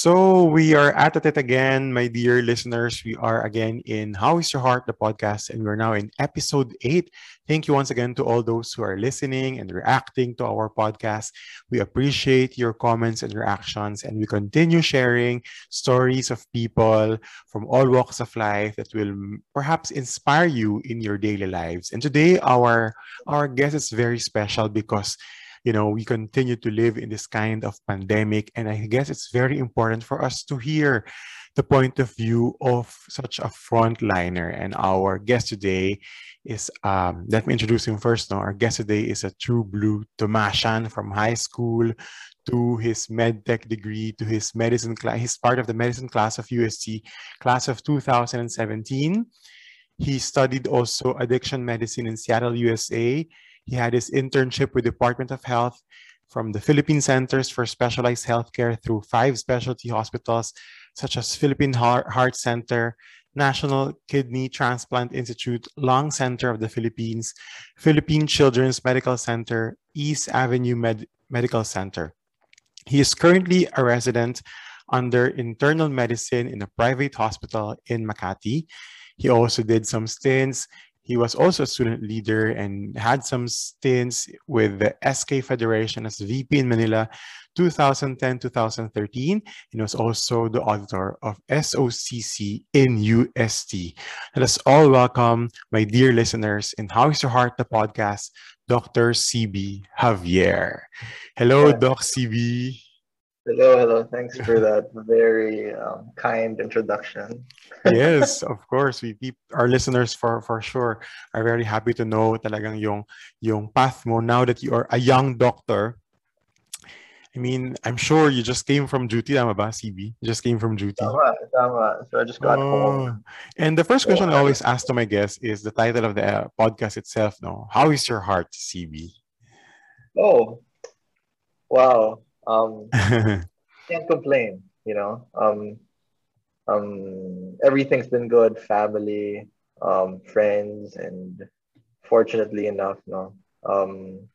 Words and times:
So 0.00 0.44
we 0.44 0.72
are 0.72 0.96
at 0.96 1.20
it 1.20 1.36
again, 1.36 1.92
my 1.92 2.08
dear 2.08 2.40
listeners. 2.40 3.04
We 3.04 3.16
are 3.16 3.44
again 3.44 3.82
in 3.84 4.14
How 4.14 4.38
is 4.38 4.50
Your 4.50 4.62
Heart, 4.62 4.86
the 4.86 4.94
podcast, 4.96 5.50
and 5.50 5.62
we're 5.62 5.76
now 5.76 5.92
in 5.92 6.10
episode 6.18 6.72
eight. 6.80 7.12
Thank 7.46 7.68
you 7.68 7.74
once 7.74 7.90
again 7.90 8.14
to 8.14 8.24
all 8.24 8.42
those 8.42 8.72
who 8.72 8.80
are 8.80 8.96
listening 8.96 9.60
and 9.60 9.70
reacting 9.70 10.36
to 10.36 10.46
our 10.46 10.70
podcast. 10.72 11.36
We 11.68 11.80
appreciate 11.80 12.56
your 12.56 12.72
comments 12.72 13.22
and 13.22 13.34
reactions, 13.34 14.02
and 14.02 14.16
we 14.16 14.24
continue 14.24 14.80
sharing 14.80 15.44
stories 15.68 16.30
of 16.30 16.50
people 16.50 17.18
from 17.52 17.66
all 17.66 17.84
walks 17.84 18.20
of 18.20 18.34
life 18.36 18.76
that 18.76 18.88
will 18.94 19.12
perhaps 19.52 19.90
inspire 19.90 20.48
you 20.48 20.80
in 20.86 21.02
your 21.02 21.18
daily 21.18 21.46
lives. 21.46 21.92
And 21.92 22.00
today, 22.00 22.40
our 22.40 22.94
our 23.26 23.46
guest 23.46 23.76
is 23.76 23.90
very 23.92 24.18
special 24.18 24.70
because 24.72 25.20
you 25.64 25.72
know 25.72 25.88
we 25.88 26.04
continue 26.04 26.56
to 26.56 26.70
live 26.70 26.98
in 26.98 27.08
this 27.08 27.26
kind 27.26 27.64
of 27.64 27.78
pandemic. 27.86 28.50
And 28.54 28.68
i 28.68 28.86
guess 28.86 29.10
it's 29.10 29.30
very 29.32 29.58
important 29.58 30.04
for 30.04 30.24
us 30.24 30.44
to 30.44 30.56
hear 30.56 31.04
the 31.56 31.62
point 31.62 31.98
of 31.98 32.14
view 32.16 32.54
of 32.60 32.94
such 33.08 33.38
a 33.38 33.50
frontliner. 33.50 34.54
And 34.56 34.74
our 34.76 35.18
guest 35.18 35.48
today 35.48 35.98
is 36.44 36.70
um, 36.84 37.26
let 37.28 37.46
me 37.46 37.52
introduce 37.52 37.86
him 37.86 37.98
first 37.98 38.30
now 38.30 38.38
our 38.38 38.54
guest 38.54 38.78
today 38.78 39.02
is 39.02 39.24
a 39.24 39.34
true 39.34 39.64
blue 39.64 40.04
Tomasian 40.16 40.90
from 40.90 41.10
high 41.10 41.34
school 41.34 41.92
to 42.48 42.76
his 42.78 43.08
medtech 43.08 43.68
degree 43.68 44.12
to 44.12 44.24
his 44.24 44.54
medicine 44.54 44.96
class 44.96 45.18
he's 45.18 45.36
part 45.36 45.58
of 45.58 45.66
the 45.66 45.74
medicine 45.74 46.08
class 46.08 46.38
of 46.38 46.50
UST 46.50 47.04
class 47.40 47.68
of 47.68 47.82
2017 47.82 49.26
he 49.98 50.18
studied 50.18 50.66
also 50.66 51.12
addiction 51.20 51.62
medicine 51.62 52.06
in 52.06 52.16
Seattle 52.16 52.56
USA 52.56 53.26
he 53.64 53.76
had 53.76 53.94
his 53.94 54.10
internship 54.10 54.74
with 54.74 54.84
Department 54.84 55.30
of 55.30 55.44
Health 55.44 55.80
from 56.28 56.52
the 56.52 56.60
Philippine 56.60 57.00
Centers 57.00 57.50
for 57.50 57.66
Specialized 57.66 58.26
Healthcare 58.26 58.80
through 58.82 59.02
five 59.02 59.38
specialty 59.38 59.88
hospitals 59.88 60.52
such 60.94 61.16
as 61.16 61.34
Philippine 61.34 61.72
Heart 61.72 62.36
Center, 62.36 62.96
National 63.34 63.92
Kidney 64.08 64.48
Transplant 64.48 65.14
Institute, 65.14 65.66
Lung 65.76 66.10
Center 66.10 66.50
of 66.50 66.60
the 66.60 66.68
Philippines, 66.68 67.34
Philippine 67.76 68.26
Children's 68.26 68.84
Medical 68.84 69.16
Center, 69.16 69.76
East 69.94 70.28
Avenue 70.28 70.76
Med- 70.76 71.06
Medical 71.28 71.64
Center. 71.64 72.14
He 72.86 73.00
is 73.00 73.14
currently 73.14 73.68
a 73.76 73.84
resident 73.84 74.42
under 74.92 75.28
internal 75.28 75.88
medicine 75.88 76.48
in 76.48 76.62
a 76.62 76.66
private 76.76 77.14
hospital 77.14 77.76
in 77.86 78.06
Makati. 78.06 78.66
He 79.16 79.28
also 79.28 79.62
did 79.62 79.86
some 79.86 80.06
stints 80.06 80.66
he 81.10 81.16
was 81.16 81.34
also 81.34 81.64
a 81.64 81.66
student 81.66 82.04
leader 82.04 82.54
and 82.54 82.96
had 82.96 83.24
some 83.24 83.48
stints 83.48 84.30
with 84.46 84.78
the 84.78 84.94
SK 85.02 85.42
Federation 85.42 86.06
as 86.06 86.22
VP 86.22 86.56
in 86.56 86.68
Manila 86.68 87.10
2010-2013 87.58 89.42
and 89.72 89.82
was 89.82 89.96
also 89.96 90.46
the 90.48 90.62
auditor 90.62 91.18
of 91.20 91.40
SOCC 91.50 92.62
in 92.74 93.02
UST. 93.02 93.98
Let 94.36 94.44
us 94.44 94.56
all 94.64 94.88
welcome 94.88 95.48
my 95.72 95.82
dear 95.82 96.12
listeners 96.12 96.74
in 96.78 96.88
How 96.88 97.10
is 97.10 97.24
Your 97.24 97.34
Heart, 97.34 97.56
the 97.58 97.64
podcast, 97.64 98.30
Dr. 98.68 99.10
CB 99.10 99.82
Javier. 99.98 100.78
Hello, 101.34 101.72
Doc 101.72 102.02
CB. 102.02 102.89
Hello, 103.46 103.78
hello. 103.78 104.04
Thanks 104.04 104.36
for 104.44 104.60
that 104.60 104.92
very 104.92 105.72
um, 105.72 106.12
kind 106.14 106.60
introduction. 106.60 107.46
yes, 107.86 108.42
of 108.52 108.60
course. 108.68 109.00
We 109.00 109.14
keep 109.14 109.34
our 109.54 109.66
listeners 109.66 110.12
for 110.12 110.42
for 110.42 110.60
sure 110.60 111.00
are 111.32 111.44
very 111.44 111.64
happy 111.64 111.96
to 111.96 112.04
know 112.04 112.36
talagang 112.36 112.76
yung 112.76 113.08
yung 113.40 113.72
path 113.72 114.04
mo 114.04 114.20
now 114.20 114.44
that 114.44 114.60
you 114.60 114.76
are 114.76 114.84
a 114.92 115.00
young 115.00 115.40
doctor. 115.40 115.96
I 117.32 117.38
mean, 117.38 117.80
I'm 117.80 117.96
sure 117.96 118.28
you 118.28 118.42
just 118.42 118.66
came 118.66 118.84
from 118.84 119.08
duty, 119.08 119.32
tama 119.32 119.54
ba, 119.54 119.72
CB? 119.72 120.18
You 120.20 120.26
just 120.26 120.44
came 120.44 120.58
from 120.58 120.76
duty. 120.76 121.00
Tama, 121.00 121.32
tama. 121.54 122.04
So 122.10 122.20
I 122.20 122.24
just 122.28 122.42
got 122.44 122.58
oh. 122.58 122.68
home. 122.68 123.24
And 123.56 123.78
the 123.78 123.84
first 123.86 124.04
question 124.04 124.28
I 124.28 124.36
always 124.36 124.60
ask 124.60 124.84
to 124.90 124.92
my 124.92 125.06
guests 125.06 125.38
is 125.40 125.62
the 125.62 125.70
title 125.70 126.04
of 126.04 126.18
the 126.18 126.26
uh, 126.26 126.48
podcast 126.58 126.98
itself, 126.98 127.38
no? 127.40 127.70
How 127.70 127.88
is 127.94 128.04
your 128.04 128.18
heart, 128.18 128.50
CB? 128.50 129.14
Oh, 130.18 130.60
wow. 131.70 132.26
Um, 132.50 132.90
can't 133.88 134.08
complain. 134.10 134.62
You 134.84 134.94
know, 134.94 135.26
um, 135.34 135.78
um, 136.66 137.56
everything's 137.62 138.08
been 138.08 138.26
good. 138.26 138.58
Family, 138.58 139.46
um, 139.80 140.20
friends, 140.26 140.96
and 140.96 141.46
fortunately 142.02 142.66
enough, 142.66 142.98
no, 143.06 143.34
um, 143.62 144.26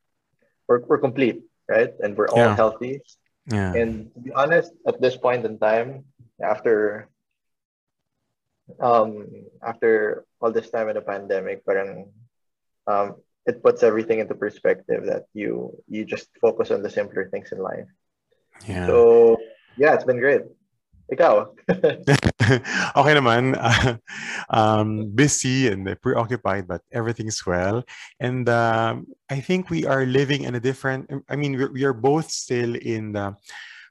we're 0.68 0.80
we're 0.88 1.04
complete, 1.04 1.44
right? 1.68 1.92
And 2.00 2.16
we're 2.16 2.32
all 2.32 2.56
yeah. 2.56 2.56
healthy. 2.56 3.02
Yeah. 3.52 3.74
And 3.74 4.14
to 4.14 4.20
be 4.20 4.32
honest, 4.32 4.72
at 4.88 5.02
this 5.02 5.18
point 5.18 5.46
in 5.46 5.60
time, 5.60 6.06
after 6.42 7.10
um 8.82 9.30
after 9.62 10.26
all 10.42 10.52
this 10.52 10.72
time 10.72 10.90
in 10.90 10.96
the 10.96 11.06
pandemic, 11.06 11.66
parang 11.66 12.10
um 12.88 13.22
it 13.46 13.62
puts 13.62 13.84
everything 13.84 14.20
into 14.20 14.34
perspective 14.34 15.06
that 15.06 15.30
you 15.34 15.78
you 15.88 16.06
just 16.06 16.30
focus 16.42 16.72
on 16.72 16.82
the 16.82 16.90
simpler 16.90 17.30
things 17.30 17.52
in 17.52 17.60
life. 17.60 17.86
Yeah. 18.68 18.88
So 18.88 19.38
yeah, 19.78 19.94
it's 19.94 20.06
been 20.06 20.20
great. 20.20 20.42
Ikaw? 21.06 21.54
okay 22.98 23.14
naman. 23.14 23.54
Uh, 23.54 24.02
um, 24.50 25.14
busy 25.14 25.70
and 25.70 25.86
preoccupied, 26.02 26.68
but 26.68 26.82
everything's 26.92 27.46
well. 27.46 27.86
And 28.20 28.50
um, 28.50 29.06
I 29.30 29.40
think 29.40 29.70
we 29.70 29.86
are 29.86 30.06
living 30.06 30.44
in 30.44 30.56
a 30.56 30.60
different, 30.60 31.12
I 31.30 31.36
mean, 31.36 31.62
we 31.74 31.84
are 31.86 31.94
both 31.94 32.32
still 32.32 32.74
in 32.74 33.14
the 33.14 33.38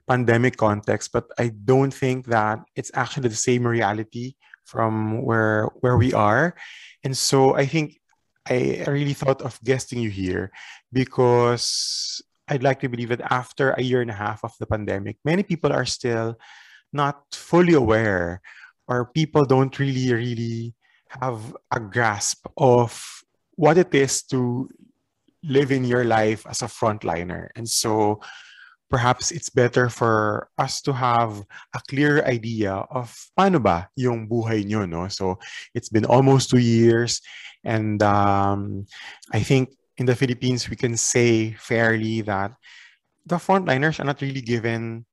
pandemic 0.07 0.57
context, 0.57 1.11
but 1.13 1.25
I 1.39 1.55
don't 1.55 1.93
think 1.93 2.27
that 2.27 2.59
it's 2.75 2.91
actually 2.93 3.29
the 3.29 3.39
same 3.39 3.65
reality 3.65 4.35
from 4.65 5.21
where 5.23 5.69
where 5.79 5.97
we 5.97 6.13
are. 6.13 6.55
And 7.03 7.15
so 7.15 7.55
I 7.55 7.65
think 7.65 8.01
I 8.49 8.83
really 8.87 9.13
thought 9.13 9.41
of 9.41 9.57
guesting 9.63 9.99
you 9.99 10.09
here 10.09 10.51
because 10.91 12.21
I'd 12.47 12.63
like 12.63 12.79
to 12.81 12.89
believe 12.89 13.09
that 13.09 13.25
after 13.31 13.71
a 13.71 13.81
year 13.81 14.01
and 14.01 14.11
a 14.11 14.17
half 14.17 14.43
of 14.43 14.53
the 14.59 14.65
pandemic, 14.65 15.17
many 15.25 15.43
people 15.43 15.73
are 15.73 15.85
still 15.85 16.37
not 16.93 17.23
fully 17.33 17.73
aware, 17.73 18.41
or 18.87 19.11
people 19.11 19.45
don't 19.45 19.77
really, 19.79 20.13
really 20.13 20.73
have 21.09 21.55
a 21.71 21.79
grasp 21.79 22.45
of 22.57 22.93
what 23.55 23.77
it 23.77 23.93
is 23.93 24.23
to 24.23 24.69
live 25.43 25.71
in 25.71 25.85
your 25.85 26.03
life 26.03 26.45
as 26.47 26.61
a 26.61 26.65
frontliner. 26.67 27.49
And 27.55 27.67
so 27.67 28.21
perhaps 28.89 29.31
it's 29.31 29.49
better 29.49 29.89
for 29.89 30.49
us 30.57 30.81
to 30.81 30.93
have 30.93 31.41
a 31.73 31.81
clear 31.89 32.23
idea 32.25 32.73
of 32.89 33.13
paano 33.37 33.61
ba 33.61 33.89
yung 33.95 34.27
buhay 34.29 34.65
nyo, 34.65 34.85
no? 34.85 35.07
So 35.07 35.39
it's 35.73 35.89
been 35.89 36.05
almost 36.05 36.49
two 36.49 36.61
years 36.61 37.21
and 37.63 38.01
um, 38.03 38.85
I 39.33 39.41
think 39.41 39.73
in 39.97 40.05
the 40.05 40.15
Philippines, 40.15 40.69
we 40.69 40.75
can 40.75 40.97
say 40.97 41.53
fairly 41.53 42.21
that 42.21 42.51
the 43.25 43.37
frontliners 43.37 43.99
are 43.99 44.05
not 44.05 44.21
really 44.21 44.41
given 44.41 45.05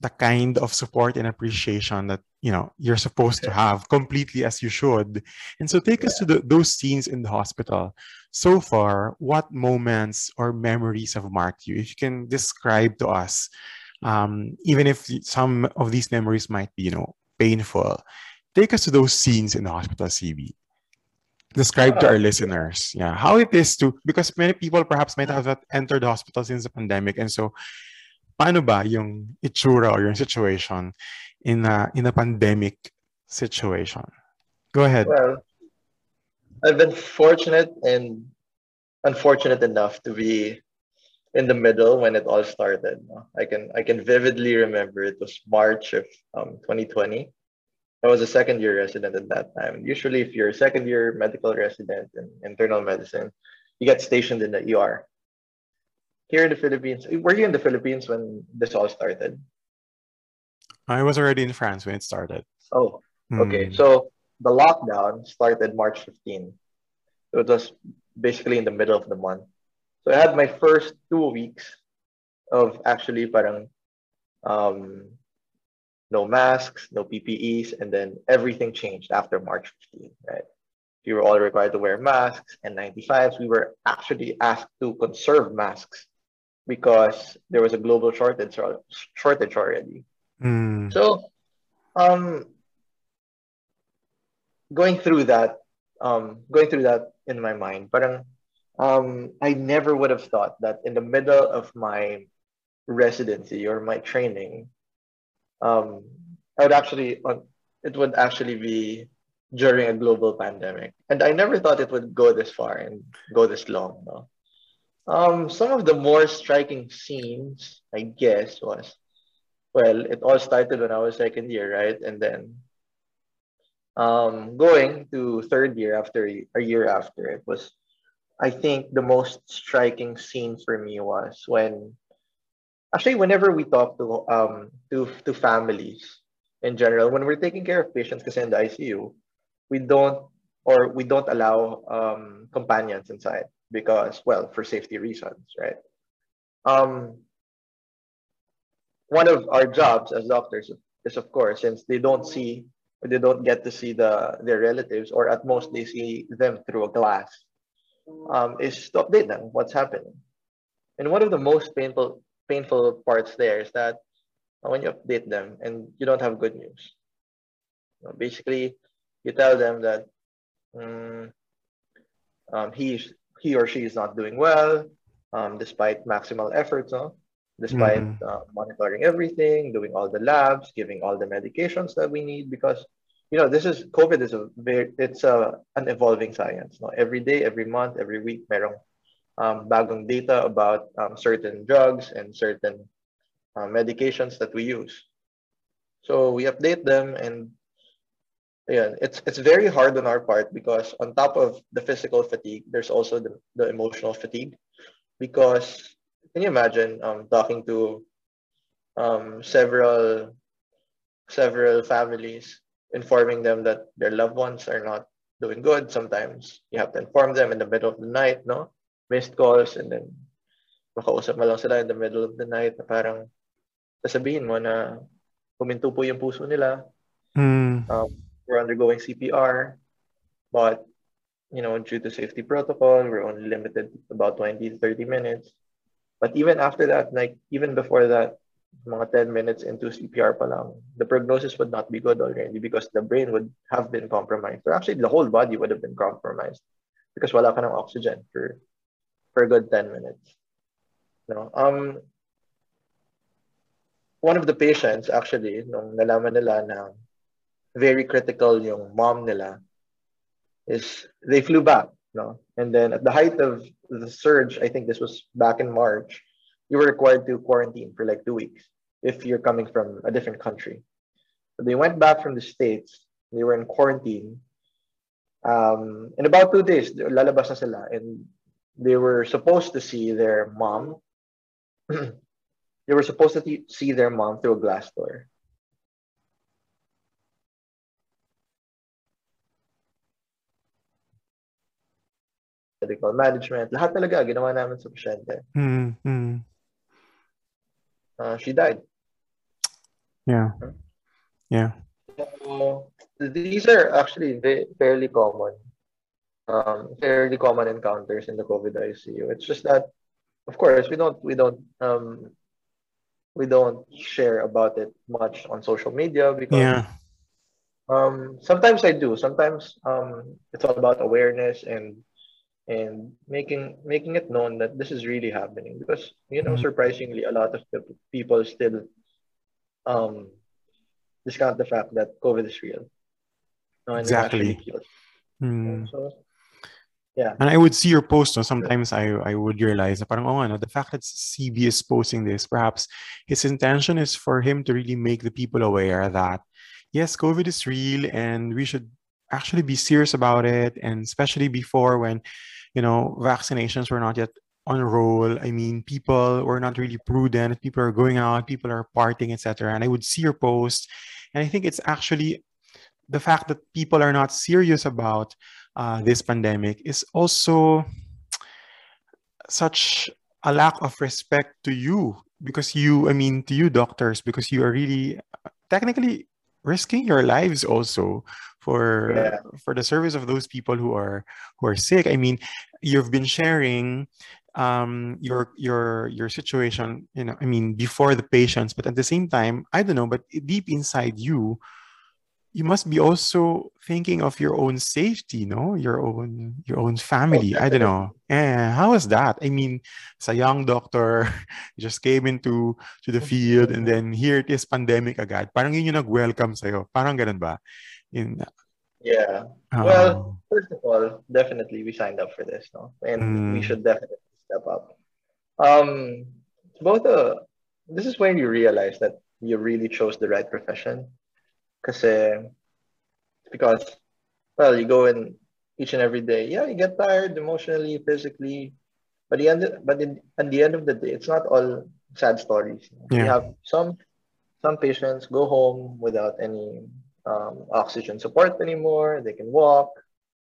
the 0.00 0.10
kind 0.10 0.58
of 0.58 0.74
support 0.74 1.16
and 1.16 1.26
appreciation 1.26 2.08
that 2.08 2.20
you 2.42 2.50
know 2.50 2.72
you're 2.78 2.96
supposed 2.96 3.42
to 3.42 3.50
have 3.50 3.88
completely 3.88 4.44
as 4.44 4.62
you 4.62 4.68
should. 4.68 5.22
And 5.60 5.70
so 5.70 5.78
take 5.80 6.04
us 6.04 6.18
to 6.18 6.24
the, 6.24 6.42
those 6.44 6.74
scenes 6.74 7.06
in 7.06 7.22
the 7.22 7.30
hospital. 7.30 7.94
So 8.32 8.60
far 8.60 9.14
what 9.18 9.52
moments 9.52 10.30
or 10.36 10.52
memories 10.52 11.14
have 11.14 11.30
marked 11.30 11.66
you? 11.66 11.76
If 11.76 11.90
you 11.90 11.96
can 11.96 12.28
describe 12.28 12.98
to 12.98 13.08
us 13.08 13.48
um, 14.04 14.56
even 14.64 14.86
if 14.86 15.08
some 15.22 15.68
of 15.76 15.90
these 15.90 16.12
memories 16.12 16.48
might 16.48 16.68
be 16.76 16.84
you 16.84 16.90
know 16.90 17.16
painful 17.38 18.00
take 18.54 18.72
us 18.72 18.84
to 18.84 18.90
those 18.90 19.12
scenes 19.12 19.56
in 19.56 19.64
the 19.64 19.70
hospital 19.70 20.06
cb 20.06 20.50
describe 21.54 21.98
to 22.00 22.06
our 22.10 22.18
listeners. 22.18 22.92
Yeah 22.94 23.14
how 23.14 23.38
it 23.38 23.54
is 23.54 23.78
to 23.78 23.94
because 24.04 24.34
many 24.36 24.52
people 24.52 24.82
perhaps 24.84 25.16
might 25.16 25.30
have 25.30 25.46
entered 25.72 26.02
the 26.02 26.10
hospital 26.10 26.44
since 26.44 26.64
the 26.66 26.70
pandemic 26.70 27.16
and 27.16 27.30
so 27.30 27.54
paano 28.34 28.58
ba 28.58 28.82
yung 28.82 29.38
itsura 29.40 29.94
or 29.94 30.02
yung 30.02 30.18
situation 30.18 30.92
in 31.46 31.64
a 31.64 31.88
in 31.94 32.04
a 32.04 32.12
pandemic 32.12 32.76
situation? 33.30 34.04
Go 34.74 34.84
ahead. 34.84 35.06
Well 35.06 35.40
i've 36.64 36.78
been 36.78 36.92
fortunate 36.92 37.70
and 37.84 38.24
unfortunate 39.04 39.62
enough 39.62 40.00
to 40.02 40.16
be 40.16 40.60
in 41.34 41.46
the 41.46 41.54
middle 41.54 41.98
when 42.00 42.16
it 42.16 42.24
all 42.24 42.42
started. 42.42 43.04
I 43.38 43.44
can 43.44 43.70
i 43.74 43.82
can 43.82 44.02
vividly 44.02 44.56
remember 44.56 45.02
it 45.06 45.20
was 45.20 45.40
march 45.46 45.94
of 45.94 46.06
um, 46.34 46.58
2020 46.66 47.30
I 48.04 48.08
was 48.08 48.20
a 48.20 48.26
second 48.26 48.60
year 48.60 48.76
resident 48.76 49.16
at 49.16 49.28
that 49.30 49.56
time. 49.56 49.80
Usually, 49.86 50.20
if 50.20 50.34
you're 50.34 50.50
a 50.52 50.54
second 50.54 50.86
year 50.86 51.16
medical 51.16 51.54
resident 51.56 52.10
in 52.12 52.28
internal 52.44 52.82
medicine, 52.82 53.32
you 53.80 53.86
get 53.86 54.02
stationed 54.02 54.42
in 54.42 54.52
the 54.52 54.60
ER. 54.76 55.08
Here 56.28 56.44
in 56.44 56.50
the 56.50 56.60
Philippines, 56.60 57.06
were 57.08 57.34
you 57.34 57.46
in 57.46 57.52
the 57.52 57.58
Philippines 57.58 58.06
when 58.06 58.44
this 58.52 58.74
all 58.74 58.90
started? 58.90 59.40
I 60.86 61.02
was 61.02 61.16
already 61.16 61.44
in 61.44 61.52
France 61.54 61.86
when 61.86 61.94
it 61.94 62.02
started. 62.02 62.44
Oh, 62.72 63.00
okay. 63.32 63.72
Mm. 63.72 63.76
So 63.76 64.12
the 64.40 64.50
lockdown 64.50 65.26
started 65.26 65.74
March 65.74 66.04
15. 66.04 66.52
It 67.32 67.48
was 67.48 67.72
basically 68.20 68.58
in 68.58 68.64
the 68.68 68.70
middle 68.70 69.00
of 69.00 69.08
the 69.08 69.16
month. 69.16 69.48
So 70.04 70.12
I 70.12 70.20
had 70.20 70.36
my 70.36 70.46
first 70.46 70.92
two 71.08 71.32
weeks 71.32 71.72
of 72.52 72.82
actually 72.84 73.26
parang 73.26 73.70
um, 74.44 75.08
no 76.10 76.26
masks, 76.26 76.88
no 76.92 77.04
PPEs, 77.04 77.80
and 77.80 77.92
then 77.92 78.16
everything 78.28 78.72
changed 78.72 79.10
after 79.10 79.40
March 79.40 79.72
15, 79.92 80.10
right? 80.28 80.42
We 81.06 81.12
were 81.12 81.22
all 81.22 81.38
required 81.38 81.72
to 81.72 81.78
wear 81.78 81.98
masks 81.98 82.56
N95s. 82.64 83.38
We 83.38 83.48
were 83.48 83.74
actually 83.84 84.36
asked 84.40 84.68
to 84.80 84.94
conserve 84.94 85.52
masks 85.54 86.06
because 86.66 87.36
there 87.50 87.62
was 87.62 87.74
a 87.74 87.78
global 87.78 88.10
shortage 88.10 88.58
shortage 89.14 89.56
already. 89.56 90.04
Mm. 90.42 90.92
So, 90.92 91.30
um, 91.94 92.46
going 94.72 94.98
through 94.98 95.24
that, 95.24 95.58
um, 96.00 96.40
going 96.50 96.68
through 96.68 96.84
that 96.84 97.12
in 97.26 97.40
my 97.40 97.52
mind, 97.52 97.90
but 97.90 98.24
um, 98.78 99.32
I 99.42 99.54
never 99.54 99.94
would 99.94 100.10
have 100.10 100.24
thought 100.24 100.60
that 100.60 100.80
in 100.84 100.94
the 100.94 101.00
middle 101.00 101.46
of 101.46 101.74
my 101.74 102.26
residency 102.86 103.66
or 103.66 103.80
my 103.80 103.98
training, 103.98 104.68
um, 105.64 106.04
I 106.60 106.64
would 106.64 106.72
actually, 106.72 107.20
it 107.82 107.96
would 107.96 108.14
actually 108.14 108.56
be 108.56 109.08
during 109.54 109.88
a 109.88 109.94
global 109.94 110.34
pandemic, 110.34 110.92
and 111.08 111.22
I 111.22 111.32
never 111.32 111.58
thought 111.58 111.80
it 111.80 111.90
would 111.90 112.14
go 112.14 112.32
this 112.32 112.50
far 112.50 112.76
and 112.76 113.02
go 113.32 113.46
this 113.46 113.68
long. 113.68 114.04
No? 114.06 114.28
Um, 115.06 115.48
some 115.48 115.72
of 115.72 115.84
the 115.84 115.94
more 115.94 116.26
striking 116.26 116.90
scenes, 116.90 117.80
I 117.94 118.02
guess, 118.02 118.60
was 118.62 118.94
well, 119.74 120.06
it 120.06 120.22
all 120.22 120.38
started 120.38 120.80
when 120.80 120.92
I 120.92 120.98
was 120.98 121.16
second 121.16 121.50
year, 121.50 121.74
right? 121.74 122.00
And 122.00 122.22
then 122.22 122.62
um, 123.96 124.56
going 124.56 125.08
to 125.10 125.42
third 125.42 125.76
year 125.76 125.98
after 125.98 126.30
a 126.30 126.62
year 126.62 126.86
after 126.86 127.26
it 127.26 127.42
was, 127.44 127.72
I 128.40 128.50
think 128.50 128.94
the 128.94 129.02
most 129.02 129.40
striking 129.50 130.16
scene 130.16 130.56
for 130.64 130.78
me 130.78 131.00
was 131.00 131.42
when, 131.46 131.96
actually, 132.94 133.16
whenever 133.16 133.52
we 133.52 133.64
talk 133.64 133.98
to 133.98 134.26
um 134.28 134.70
to 134.90 135.08
to 135.24 135.34
families 135.34 136.20
in 136.62 136.76
general, 136.76 137.10
when 137.10 137.24
we're 137.24 137.40
taking 137.40 137.64
care 137.64 137.82
of 137.82 137.94
patients, 137.94 138.22
because 138.22 138.36
in 138.36 138.50
the 138.50 138.56
ICU, 138.56 139.12
we 139.70 139.78
don't 139.78 140.26
or 140.64 140.88
we 140.88 141.04
don't 141.04 141.28
allow 141.28 141.82
um, 141.88 142.48
companions 142.52 143.10
inside 143.10 143.44
because, 143.70 144.22
well, 144.24 144.50
for 144.52 144.64
safety 144.64 144.96
reasons, 144.98 145.44
right? 145.60 145.76
Um, 146.64 147.18
one 149.08 149.28
of 149.28 149.48
our 149.50 149.66
jobs 149.66 150.12
as 150.12 150.26
doctors 150.26 150.70
is, 151.04 151.16
of 151.16 151.30
course, 151.32 151.60
since 151.60 151.84
they 151.84 151.98
don't 151.98 152.26
see 152.26 152.64
they 153.06 153.18
don't 153.18 153.44
get 153.44 153.62
to 153.64 153.70
see 153.70 153.92
the 153.92 154.38
their 154.42 154.60
relatives, 154.60 155.10
or 155.12 155.28
at 155.28 155.44
most 155.44 155.72
they 155.72 155.84
see 155.84 156.26
them 156.30 156.60
through 156.64 156.84
a 156.84 156.92
glass, 156.92 157.28
um, 158.30 158.56
is 158.60 158.88
to 158.90 159.04
update 159.04 159.28
them 159.28 159.52
what's 159.52 159.72
happening. 159.72 160.14
And 160.98 161.10
one 161.10 161.22
of 161.22 161.30
the 161.30 161.38
most 161.38 161.76
painful 161.76 162.22
painful 162.48 163.02
parts 163.06 163.36
there 163.36 163.60
is 163.60 163.70
that 163.72 163.98
when 164.60 164.82
you 164.82 164.92
update 164.92 165.28
them 165.28 165.58
and 165.60 165.88
you 165.98 166.06
don't 166.06 166.22
have 166.22 166.38
good 166.38 166.54
news. 166.54 166.94
Basically, 168.18 168.74
you 169.24 169.32
tell 169.32 169.56
them 169.56 169.82
that 169.82 170.06
um, 170.76 171.32
um, 172.52 172.72
he 172.72 173.00
he 173.40 173.54
or 173.56 173.66
she 173.66 173.84
is 173.84 173.94
not 173.94 174.16
doing 174.16 174.36
well, 174.36 174.84
um, 175.32 175.58
despite 175.58 176.04
maximal 176.04 176.50
efforts. 176.54 176.92
No? 176.92 177.16
despite 177.60 178.02
mm-hmm. 178.02 178.28
uh, 178.28 178.40
monitoring 178.54 179.04
everything, 179.04 179.72
doing 179.72 179.92
all 179.94 180.10
the 180.10 180.18
labs, 180.18 180.72
giving 180.74 181.02
all 181.02 181.18
the 181.18 181.26
medications 181.26 181.94
that 181.94 182.10
we 182.10 182.24
need 182.24 182.50
because 182.50 182.84
you 183.30 183.38
know 183.38 183.48
this 183.48 183.64
is 183.64 183.86
COVID 183.86 184.20
is 184.22 184.32
a 184.32 184.48
very 184.56 184.92
it's 184.98 185.24
a 185.24 185.58
an 185.76 185.88
evolving 185.88 186.34
science. 186.34 186.78
No? 186.80 186.88
Every 186.96 187.20
day, 187.20 187.44
every 187.44 187.64
month, 187.64 187.96
every 187.98 188.22
week, 188.22 188.42
merong 188.50 188.74
um, 189.38 189.68
bagong 189.68 190.06
data 190.06 190.44
about 190.44 190.88
um, 190.98 191.16
certain 191.16 191.66
drugs 191.66 192.12
and 192.12 192.34
certain 192.34 192.88
uh, 193.56 193.66
medications 193.66 194.38
that 194.38 194.54
we 194.54 194.62
use. 194.64 194.94
So 196.02 196.30
we 196.30 196.44
update 196.44 196.84
them 196.84 197.16
and 197.16 197.50
yeah, 198.68 198.96
it's 199.00 199.20
it's 199.26 199.38
very 199.38 199.66
hard 199.66 199.98
on 199.98 200.06
our 200.06 200.20
part 200.20 200.52
because 200.54 200.94
on 201.00 201.14
top 201.14 201.36
of 201.36 201.60
the 201.72 201.82
physical 201.82 202.22
fatigue, 202.22 202.64
there's 202.70 202.88
also 202.88 203.20
the, 203.20 203.36
the 203.56 203.68
emotional 203.68 204.14
fatigue 204.14 204.56
because 205.20 205.94
can 206.32 206.42
you 206.42 206.48
imagine 206.48 206.98
um, 207.02 207.28
talking 207.28 207.64
to 207.66 208.04
um, 208.96 209.42
several 209.42 210.32
several 211.28 211.82
families, 211.82 212.60
informing 212.92 213.42
them 213.42 213.64
that 213.64 213.88
their 213.96 214.10
loved 214.10 214.36
ones 214.36 214.68
are 214.68 214.84
not 214.84 215.06
doing 215.40 215.62
good. 215.62 215.90
Sometimes 215.90 216.60
you 216.70 216.78
have 216.78 216.92
to 216.92 217.00
inform 217.00 217.34
them 217.34 217.52
in 217.52 217.58
the 217.58 217.66
middle 217.66 217.90
of 217.90 218.00
the 218.00 218.06
night, 218.06 218.46
no? 218.46 218.70
Missed 219.14 219.38
calls 219.38 219.78
and 219.78 219.94
then 219.94 220.10
makausap 220.98 221.38
mo 221.38 221.46
lang 221.46 221.62
sila 221.62 221.78
in 221.78 221.86
the 221.86 221.94
middle 221.94 222.26
of 222.26 222.34
the 222.34 222.46
night 222.50 222.74
na 222.74 222.82
parang 222.82 223.30
sasabihin 224.02 224.42
mo 224.42 224.58
na 224.58 224.98
huminto 225.54 225.94
po 225.94 226.02
yung 226.02 226.18
puso 226.18 226.50
nila. 226.50 226.82
Mm. 227.38 227.86
Um, 227.86 228.10
we're 228.50 228.58
undergoing 228.58 228.98
CPR, 228.98 229.78
but 230.50 230.82
you 231.54 231.62
know, 231.62 231.78
due 231.78 232.02
to 232.02 232.10
safety 232.10 232.42
protocol, 232.42 233.06
we're 233.06 233.22
only 233.22 233.46
limited 233.46 233.94
about 234.10 234.36
20 234.36 234.58
to 234.58 234.78
30 234.82 235.06
minutes. 235.06 235.54
But 236.18 236.34
even 236.34 236.58
after 236.58 236.90
that, 236.90 237.14
like 237.14 237.38
even 237.54 237.78
before 237.78 238.10
that, 238.10 238.42
mga 238.86 239.30
10 239.30 239.32
minutes 239.32 239.62
into 239.62 239.86
CPR 239.86 240.34
pa 240.34 240.50
lang, 240.50 240.74
the 240.98 241.06
prognosis 241.06 241.54
would 241.58 241.70
not 241.70 241.90
be 241.90 242.02
good 242.02 242.20
already 242.20 242.58
because 242.58 242.90
the 242.90 243.02
brain 243.02 243.30
would 243.30 243.46
have 243.70 243.94
been 243.94 244.10
compromised. 244.10 244.66
Or 244.66 244.74
actually, 244.74 244.98
the 244.98 245.08
whole 245.08 245.30
body 245.30 245.56
would 245.56 245.70
have 245.70 245.82
been 245.82 245.94
compromised 245.94 246.60
because 247.14 247.32
wala 247.32 247.54
ka 247.54 247.62
ng 247.62 247.70
oxygen 247.70 248.26
for, 248.34 248.58
for 249.34 249.42
a 249.42 249.48
good 249.48 249.70
10 249.70 249.92
minutes. 249.92 250.36
No? 251.28 251.50
Um, 251.52 251.98
one 254.20 254.38
of 254.38 254.46
the 254.46 254.54
patients, 254.54 255.10
actually, 255.10 255.64
nung 255.66 255.98
nalaman 255.98 256.32
nila 256.32 256.64
na 256.64 256.88
very 257.76 258.04
critical 258.04 258.62
yung 258.62 258.94
mom 258.94 259.26
nila, 259.26 259.60
is 260.66 261.06
they 261.26 261.42
flew 261.42 261.60
back. 261.60 261.88
No? 262.14 262.38
And 262.56 262.72
then 262.72 262.94
at 262.94 263.04
the 263.04 263.10
height 263.10 263.40
of 263.40 263.66
the 263.90 264.08
surge, 264.08 264.58
I 264.62 264.68
think 264.68 264.86
this 264.86 265.00
was 265.00 265.26
back 265.34 265.60
in 265.60 265.68
March, 265.70 266.22
you 266.70 266.78
were 266.78 266.86
required 266.86 267.26
to 267.26 267.38
quarantine 267.38 267.92
for 267.96 268.06
like 268.06 268.24
two 268.24 268.34
weeks 268.34 268.64
if 269.02 269.26
you're 269.26 269.42
coming 269.42 269.66
from 269.66 270.00
a 270.04 270.10
different 270.10 270.40
country. 270.40 270.80
So 271.56 271.64
they 271.64 271.74
went 271.74 271.98
back 271.98 272.22
from 272.22 272.34
the 272.34 272.40
States, 272.40 273.04
they 273.32 273.44
were 273.44 273.54
in 273.54 273.66
quarantine. 273.66 274.40
Um, 275.44 276.10
in 276.16 276.24
about 276.24 276.52
two 276.52 276.62
days, 276.62 276.94
lalabas 276.94 277.50
na 277.50 277.54
sila 277.54 277.84
and 277.92 278.24
they 278.76 278.96
were 278.96 279.24
supposed 279.24 279.72
to 279.72 279.80
see 279.80 280.12
their 280.12 280.52
mom. 280.56 280.96
they 281.88 282.94
were 282.94 283.02
supposed 283.02 283.34
to 283.34 283.62
see 283.68 283.92
their 283.92 284.10
mom 284.10 284.40
through 284.40 284.58
a 284.58 284.60
glass 284.60 284.90
door. 284.96 285.28
medical 292.84 293.16
management, 293.16 293.72
lahat 293.72 293.96
talaga 293.96 294.20
ginawa 294.28 294.52
namin 294.52 294.76
sa 294.76 294.92
pasyente. 294.92 295.40
Mm-hmm. 295.56 296.44
Uh, 298.20 298.36
she 298.36 298.52
died. 298.52 298.84
Yeah. 300.28 300.52
Yeah. 301.48 301.72
So, 302.44 302.92
these 303.18 303.64
are 303.66 303.88
actually 303.96 304.38
fairly 304.76 305.08
common, 305.08 305.56
um, 306.48 306.94
fairly 307.00 307.36
common 307.36 307.68
encounters 307.68 308.28
in 308.28 308.36
the 308.36 308.44
COVID 308.44 308.74
ICU. 308.74 309.30
It's 309.30 309.46
just 309.46 309.64
that, 309.64 309.86
of 310.46 310.58
course, 310.58 310.88
we 310.90 310.96
don't 310.96 311.22
we 311.24 311.34
don't 311.34 311.60
um, 311.80 312.30
we 313.34 313.46
don't 313.46 313.86
share 313.96 314.40
about 314.40 314.78
it 314.78 314.92
much 315.08 315.46
on 315.48 315.62
social 315.62 315.90
media 315.90 316.32
because 316.32 316.58
yeah. 316.58 316.86
um, 317.88 318.38
sometimes 318.40 318.84
I 318.84 318.92
do. 318.92 319.16
Sometimes 319.16 319.78
um, 319.84 320.36
it's 320.52 320.64
all 320.64 320.76
about 320.76 321.00
awareness 321.00 321.64
and 321.64 321.96
and 322.68 323.12
making 323.28 323.76
making 323.84 324.16
it 324.16 324.30
known 324.30 324.58
that 324.58 324.78
this 324.78 324.90
is 324.90 325.06
really 325.06 325.30
happening 325.30 325.78
because 325.78 326.12
you 326.30 326.42
know 326.42 326.52
mm-hmm. 326.52 326.62
surprisingly 326.62 327.24
a 327.24 327.32
lot 327.32 327.54
of 327.54 327.60
people 328.10 328.42
still 328.44 328.88
um 329.84 330.28
discount 331.26 331.58
the 331.58 331.64
fact 331.64 331.92
that 331.92 332.18
covid 332.24 332.46
is 332.48 332.62
real 332.62 332.88
exactly 333.88 334.58
mm. 335.42 335.84
so 335.90 336.10
yeah 337.16 337.34
and 337.40 337.48
i 337.48 337.56
would 337.56 337.74
see 337.74 337.88
your 337.88 338.02
post 338.02 338.36
and 338.36 338.46
sometimes 338.46 338.92
i 338.92 339.06
i 339.30 339.34
would 339.34 339.60
realize 339.60 340.02
parang, 340.04 340.26
oh, 340.26 340.46
no, 340.46 340.56
the 340.56 340.68
fact 340.68 340.92
that 340.92 341.02
cb 341.02 341.58
is 341.58 341.82
posting 341.82 342.24
this 342.24 342.46
perhaps 342.46 342.88
his 343.26 343.44
intention 343.44 343.98
is 343.98 344.14
for 344.14 344.40
him 344.40 344.64
to 344.64 344.74
really 344.74 344.96
make 344.96 345.22
the 345.22 345.30
people 345.30 345.62
aware 345.62 346.08
that 346.08 346.40
yes, 346.94 347.16
COVID 347.16 347.46
is 347.46 347.66
real 347.66 348.08
and 348.14 348.54
we 348.54 348.64
should 348.64 348.88
actually 349.30 349.62
be 349.62 349.74
serious 349.74 350.14
about 350.14 350.46
it. 350.46 350.78
And 350.80 351.02
especially 351.02 351.48
before 351.48 351.98
when, 351.98 352.22
you 352.72 352.80
know, 352.80 353.18
vaccinations 353.20 353.90
were 353.90 354.00
not 354.00 354.16
yet 354.16 354.30
on 354.66 354.80
roll. 354.80 355.38
I 355.38 355.50
mean, 355.50 355.82
people 355.82 356.44
were 356.44 356.60
not 356.60 356.78
really 356.78 356.98
prudent. 357.04 357.60
People 357.60 357.82
are 357.82 357.92
going 357.92 358.16
out, 358.16 358.46
people 358.46 358.70
are 358.70 358.88
partying, 358.96 359.32
etc. 359.32 359.74
And 359.74 359.84
I 359.84 359.88
would 359.88 360.04
see 360.04 360.22
your 360.22 360.32
post. 360.32 360.88
And 361.34 361.44
I 361.44 361.48
think 361.48 361.64
it's 361.64 361.80
actually 361.84 362.44
the 363.08 363.20
fact 363.20 363.48
that 363.48 363.58
people 363.74 364.00
are 364.02 364.12
not 364.12 364.32
serious 364.32 364.86
about 364.86 365.34
uh, 365.76 366.02
this 366.02 366.22
pandemic 366.22 366.80
is 366.84 367.04
also 367.12 367.84
such 369.48 370.10
a 370.44 370.52
lack 370.52 370.74
of 370.80 370.94
respect 371.00 371.56
to 371.64 371.72
you 371.72 372.16
because 372.42 372.74
you 372.74 373.08
i 373.08 373.12
mean 373.12 373.42
to 373.42 373.54
you 373.54 373.68
doctors 373.70 374.20
because 374.20 374.52
you 374.52 374.62
are 374.62 374.72
really 374.72 375.18
technically 375.70 376.26
risking 376.64 377.06
your 377.06 377.22
lives 377.22 377.64
also 377.64 378.24
for 378.60 379.12
yeah. 379.14 379.38
for 379.60 379.74
the 379.74 379.84
service 379.84 380.14
of 380.14 380.26
those 380.26 380.46
people 380.46 380.76
who 380.76 380.92
are 380.94 381.24
who 381.60 381.66
are 381.66 381.76
sick 381.76 382.06
i 382.06 382.16
mean 382.16 382.38
you've 382.80 383.10
been 383.10 383.24
sharing 383.24 384.06
um 384.54 385.18
your 385.20 385.52
your 385.56 386.08
your 386.08 386.28
situation 386.28 387.06
you 387.14 387.24
know 387.24 387.36
i 387.40 387.44
mean 387.44 387.74
before 387.74 388.14
the 388.14 388.22
patients 388.22 388.72
but 388.72 388.86
at 388.86 388.96
the 388.96 389.02
same 389.02 389.28
time 389.28 389.64
i 389.72 389.82
don't 389.82 389.96
know 389.96 390.06
but 390.06 390.22
deep 390.46 390.68
inside 390.68 391.18
you 391.18 391.58
you 392.54 392.62
must 392.62 392.88
be 392.88 393.02
also 393.02 393.74
thinking 393.82 394.22
of 394.22 394.38
your 394.38 394.54
own 394.54 394.78
safety, 394.78 395.44
no? 395.44 395.74
Your 395.74 395.98
own 395.98 396.62
your 396.70 396.78
own 396.78 396.96
family. 396.96 397.58
I 397.58 397.68
don't 397.68 397.82
know. 397.82 398.14
Eh, 398.30 398.70
how 398.70 398.94
is 398.94 399.10
that? 399.10 399.42
I 399.42 399.50
mean, 399.50 399.82
as 400.22 400.30
a 400.30 400.38
young 400.38 400.64
doctor, 400.64 401.26
just 401.78 401.98
came 402.00 402.30
into 402.30 402.78
to 403.02 403.10
the 403.10 403.20
field 403.20 403.74
and 403.74 403.82
then 403.82 404.14
here 404.14 404.38
it 404.38 404.48
is 404.48 404.64
pandemic 404.64 405.18
agad. 405.18 405.50
Parang 405.50 405.74
yun 405.74 405.90
yung 405.90 405.98
nag-welcome 405.98 406.54
sa'yo. 406.54 406.86
Parang 406.94 407.18
ganun 407.18 407.42
ba? 407.42 407.58
In, 408.14 408.38
yeah. 409.02 409.50
Uh, 409.74 409.82
well, 409.82 410.14
first 410.46 410.70
of 410.70 410.78
all, 410.86 411.26
definitely 411.26 411.82
we 411.82 411.90
signed 411.90 412.22
up 412.22 412.30
for 412.38 412.46
this, 412.46 412.70
no? 412.70 412.94
And 413.02 413.20
mm. 413.20 413.52
we 413.58 413.66
should 413.66 413.82
definitely 413.82 414.22
step 414.46 414.62
up. 414.70 414.94
Um, 415.58 416.30
both 416.78 417.02
a, 417.02 417.42
this 417.90 418.06
is 418.06 418.22
when 418.22 418.38
you 418.38 418.46
realize 418.46 419.02
that 419.02 419.18
you 419.42 419.58
really 419.58 419.90
chose 419.90 420.16
the 420.22 420.30
right 420.30 420.46
profession 420.46 421.10
Kasi, 421.84 422.40
because, 423.52 423.84
well, 424.56 424.74
you 424.74 424.86
go 424.86 425.06
in 425.06 425.36
each 425.78 425.92
and 425.92 426.02
every 426.02 426.20
day. 426.20 426.48
Yeah, 426.48 426.66
you 426.66 426.74
get 426.74 426.98
tired 426.98 427.36
emotionally, 427.36 428.00
physically. 428.06 428.72
But 429.28 429.38
the 429.38 429.48
end, 429.48 429.78
but 429.84 430.00
in, 430.00 430.20
at 430.38 430.50
the 430.50 430.62
end 430.62 430.74
of 430.74 430.86
the 430.86 430.94
day, 430.94 431.10
it's 431.12 431.28
not 431.28 431.46
all 431.46 431.84
sad 432.14 432.38
stories. 432.38 432.88
Yeah. 433.10 433.18
You 433.18 433.24
have 433.26 433.54
some 433.62 433.98
some 434.62 434.76
patients 434.78 435.26
go 435.26 435.46
home 435.46 435.98
without 436.00 436.34
any 436.40 436.88
um, 437.26 437.66
oxygen 437.72 438.18
support 438.18 438.60
anymore. 438.60 439.20
They 439.24 439.32
can 439.32 439.52
walk. 439.52 439.90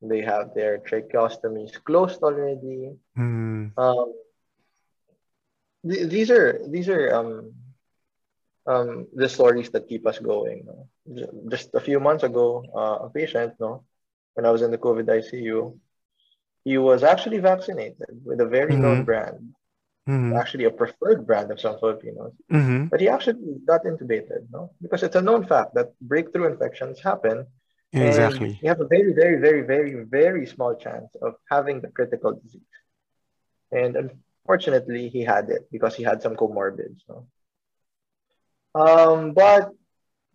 They 0.03 0.21
have 0.21 0.55
their 0.55 0.79
tracheostomies 0.79 1.73
closed 1.85 2.23
already. 2.23 2.93
Mm. 3.17 3.73
Um, 3.79 4.13
th- 5.87 6.09
these 6.11 6.31
are 6.31 6.61
these 6.69 6.89
are 6.89 7.15
um, 7.15 7.55
um, 8.67 9.07
the 9.15 9.29
stories 9.29 9.71
that 9.71 9.89
keep 9.89 10.07
us 10.07 10.19
going. 10.19 10.65
No? 10.67 10.89
Just 11.51 11.75
a 11.75 11.81
few 11.81 11.99
months 11.99 12.23
ago, 12.23 12.65
uh, 12.75 13.07
a 13.07 13.11
patient, 13.11 13.55
no, 13.59 13.85
when 14.35 14.47
I 14.47 14.51
was 14.51 14.63
in 14.63 14.71
the 14.71 14.79
COVID 14.79 15.07
ICU, 15.07 15.77
he 16.65 16.79
was 16.79 17.03
actually 17.03 17.39
vaccinated 17.39 18.21
with 18.25 18.41
a 18.41 18.47
very 18.47 18.73
mm-hmm. 18.73 18.83
known 18.83 19.05
brand, 19.05 19.55
mm-hmm. 20.09 20.37
actually 20.37 20.65
a 20.65 20.71
preferred 20.71 21.27
brand 21.27 21.51
of 21.51 21.61
some 21.61 21.79
Filipinos. 21.79 22.33
Mm-hmm. 22.53 22.87
But 22.87 23.01
he 23.01 23.09
actually 23.09 23.57
got 23.67 23.85
intubated, 23.85 24.47
no, 24.51 24.71
because 24.81 25.03
it's 25.03 25.17
a 25.17 25.23
known 25.23 25.45
fact 25.45 25.75
that 25.75 25.99
breakthrough 26.01 26.53
infections 26.53 27.01
happen. 27.01 27.47
Exactly. 27.95 28.59
you 28.63 28.69
have 28.69 28.81
a 28.81 28.87
very, 28.87 29.13
very, 29.13 29.39
very, 29.39 29.63
very, 29.63 30.05
very 30.05 30.47
small 30.47 30.75
chance 30.75 31.15
of 31.21 31.35
having 31.51 31.83
the 31.83 31.89
critical 31.89 32.33
disease. 32.33 32.63
And 33.71 34.11
unfortunately, 34.45 35.09
he 35.11 35.23
had 35.23 35.51
it 35.51 35.69
because 35.71 35.95
he 35.95 36.03
had 36.03 36.23
some 36.23 36.37
comorbids. 36.37 37.01
No? 37.07 37.27
Um, 38.75 39.33
but 39.33 39.73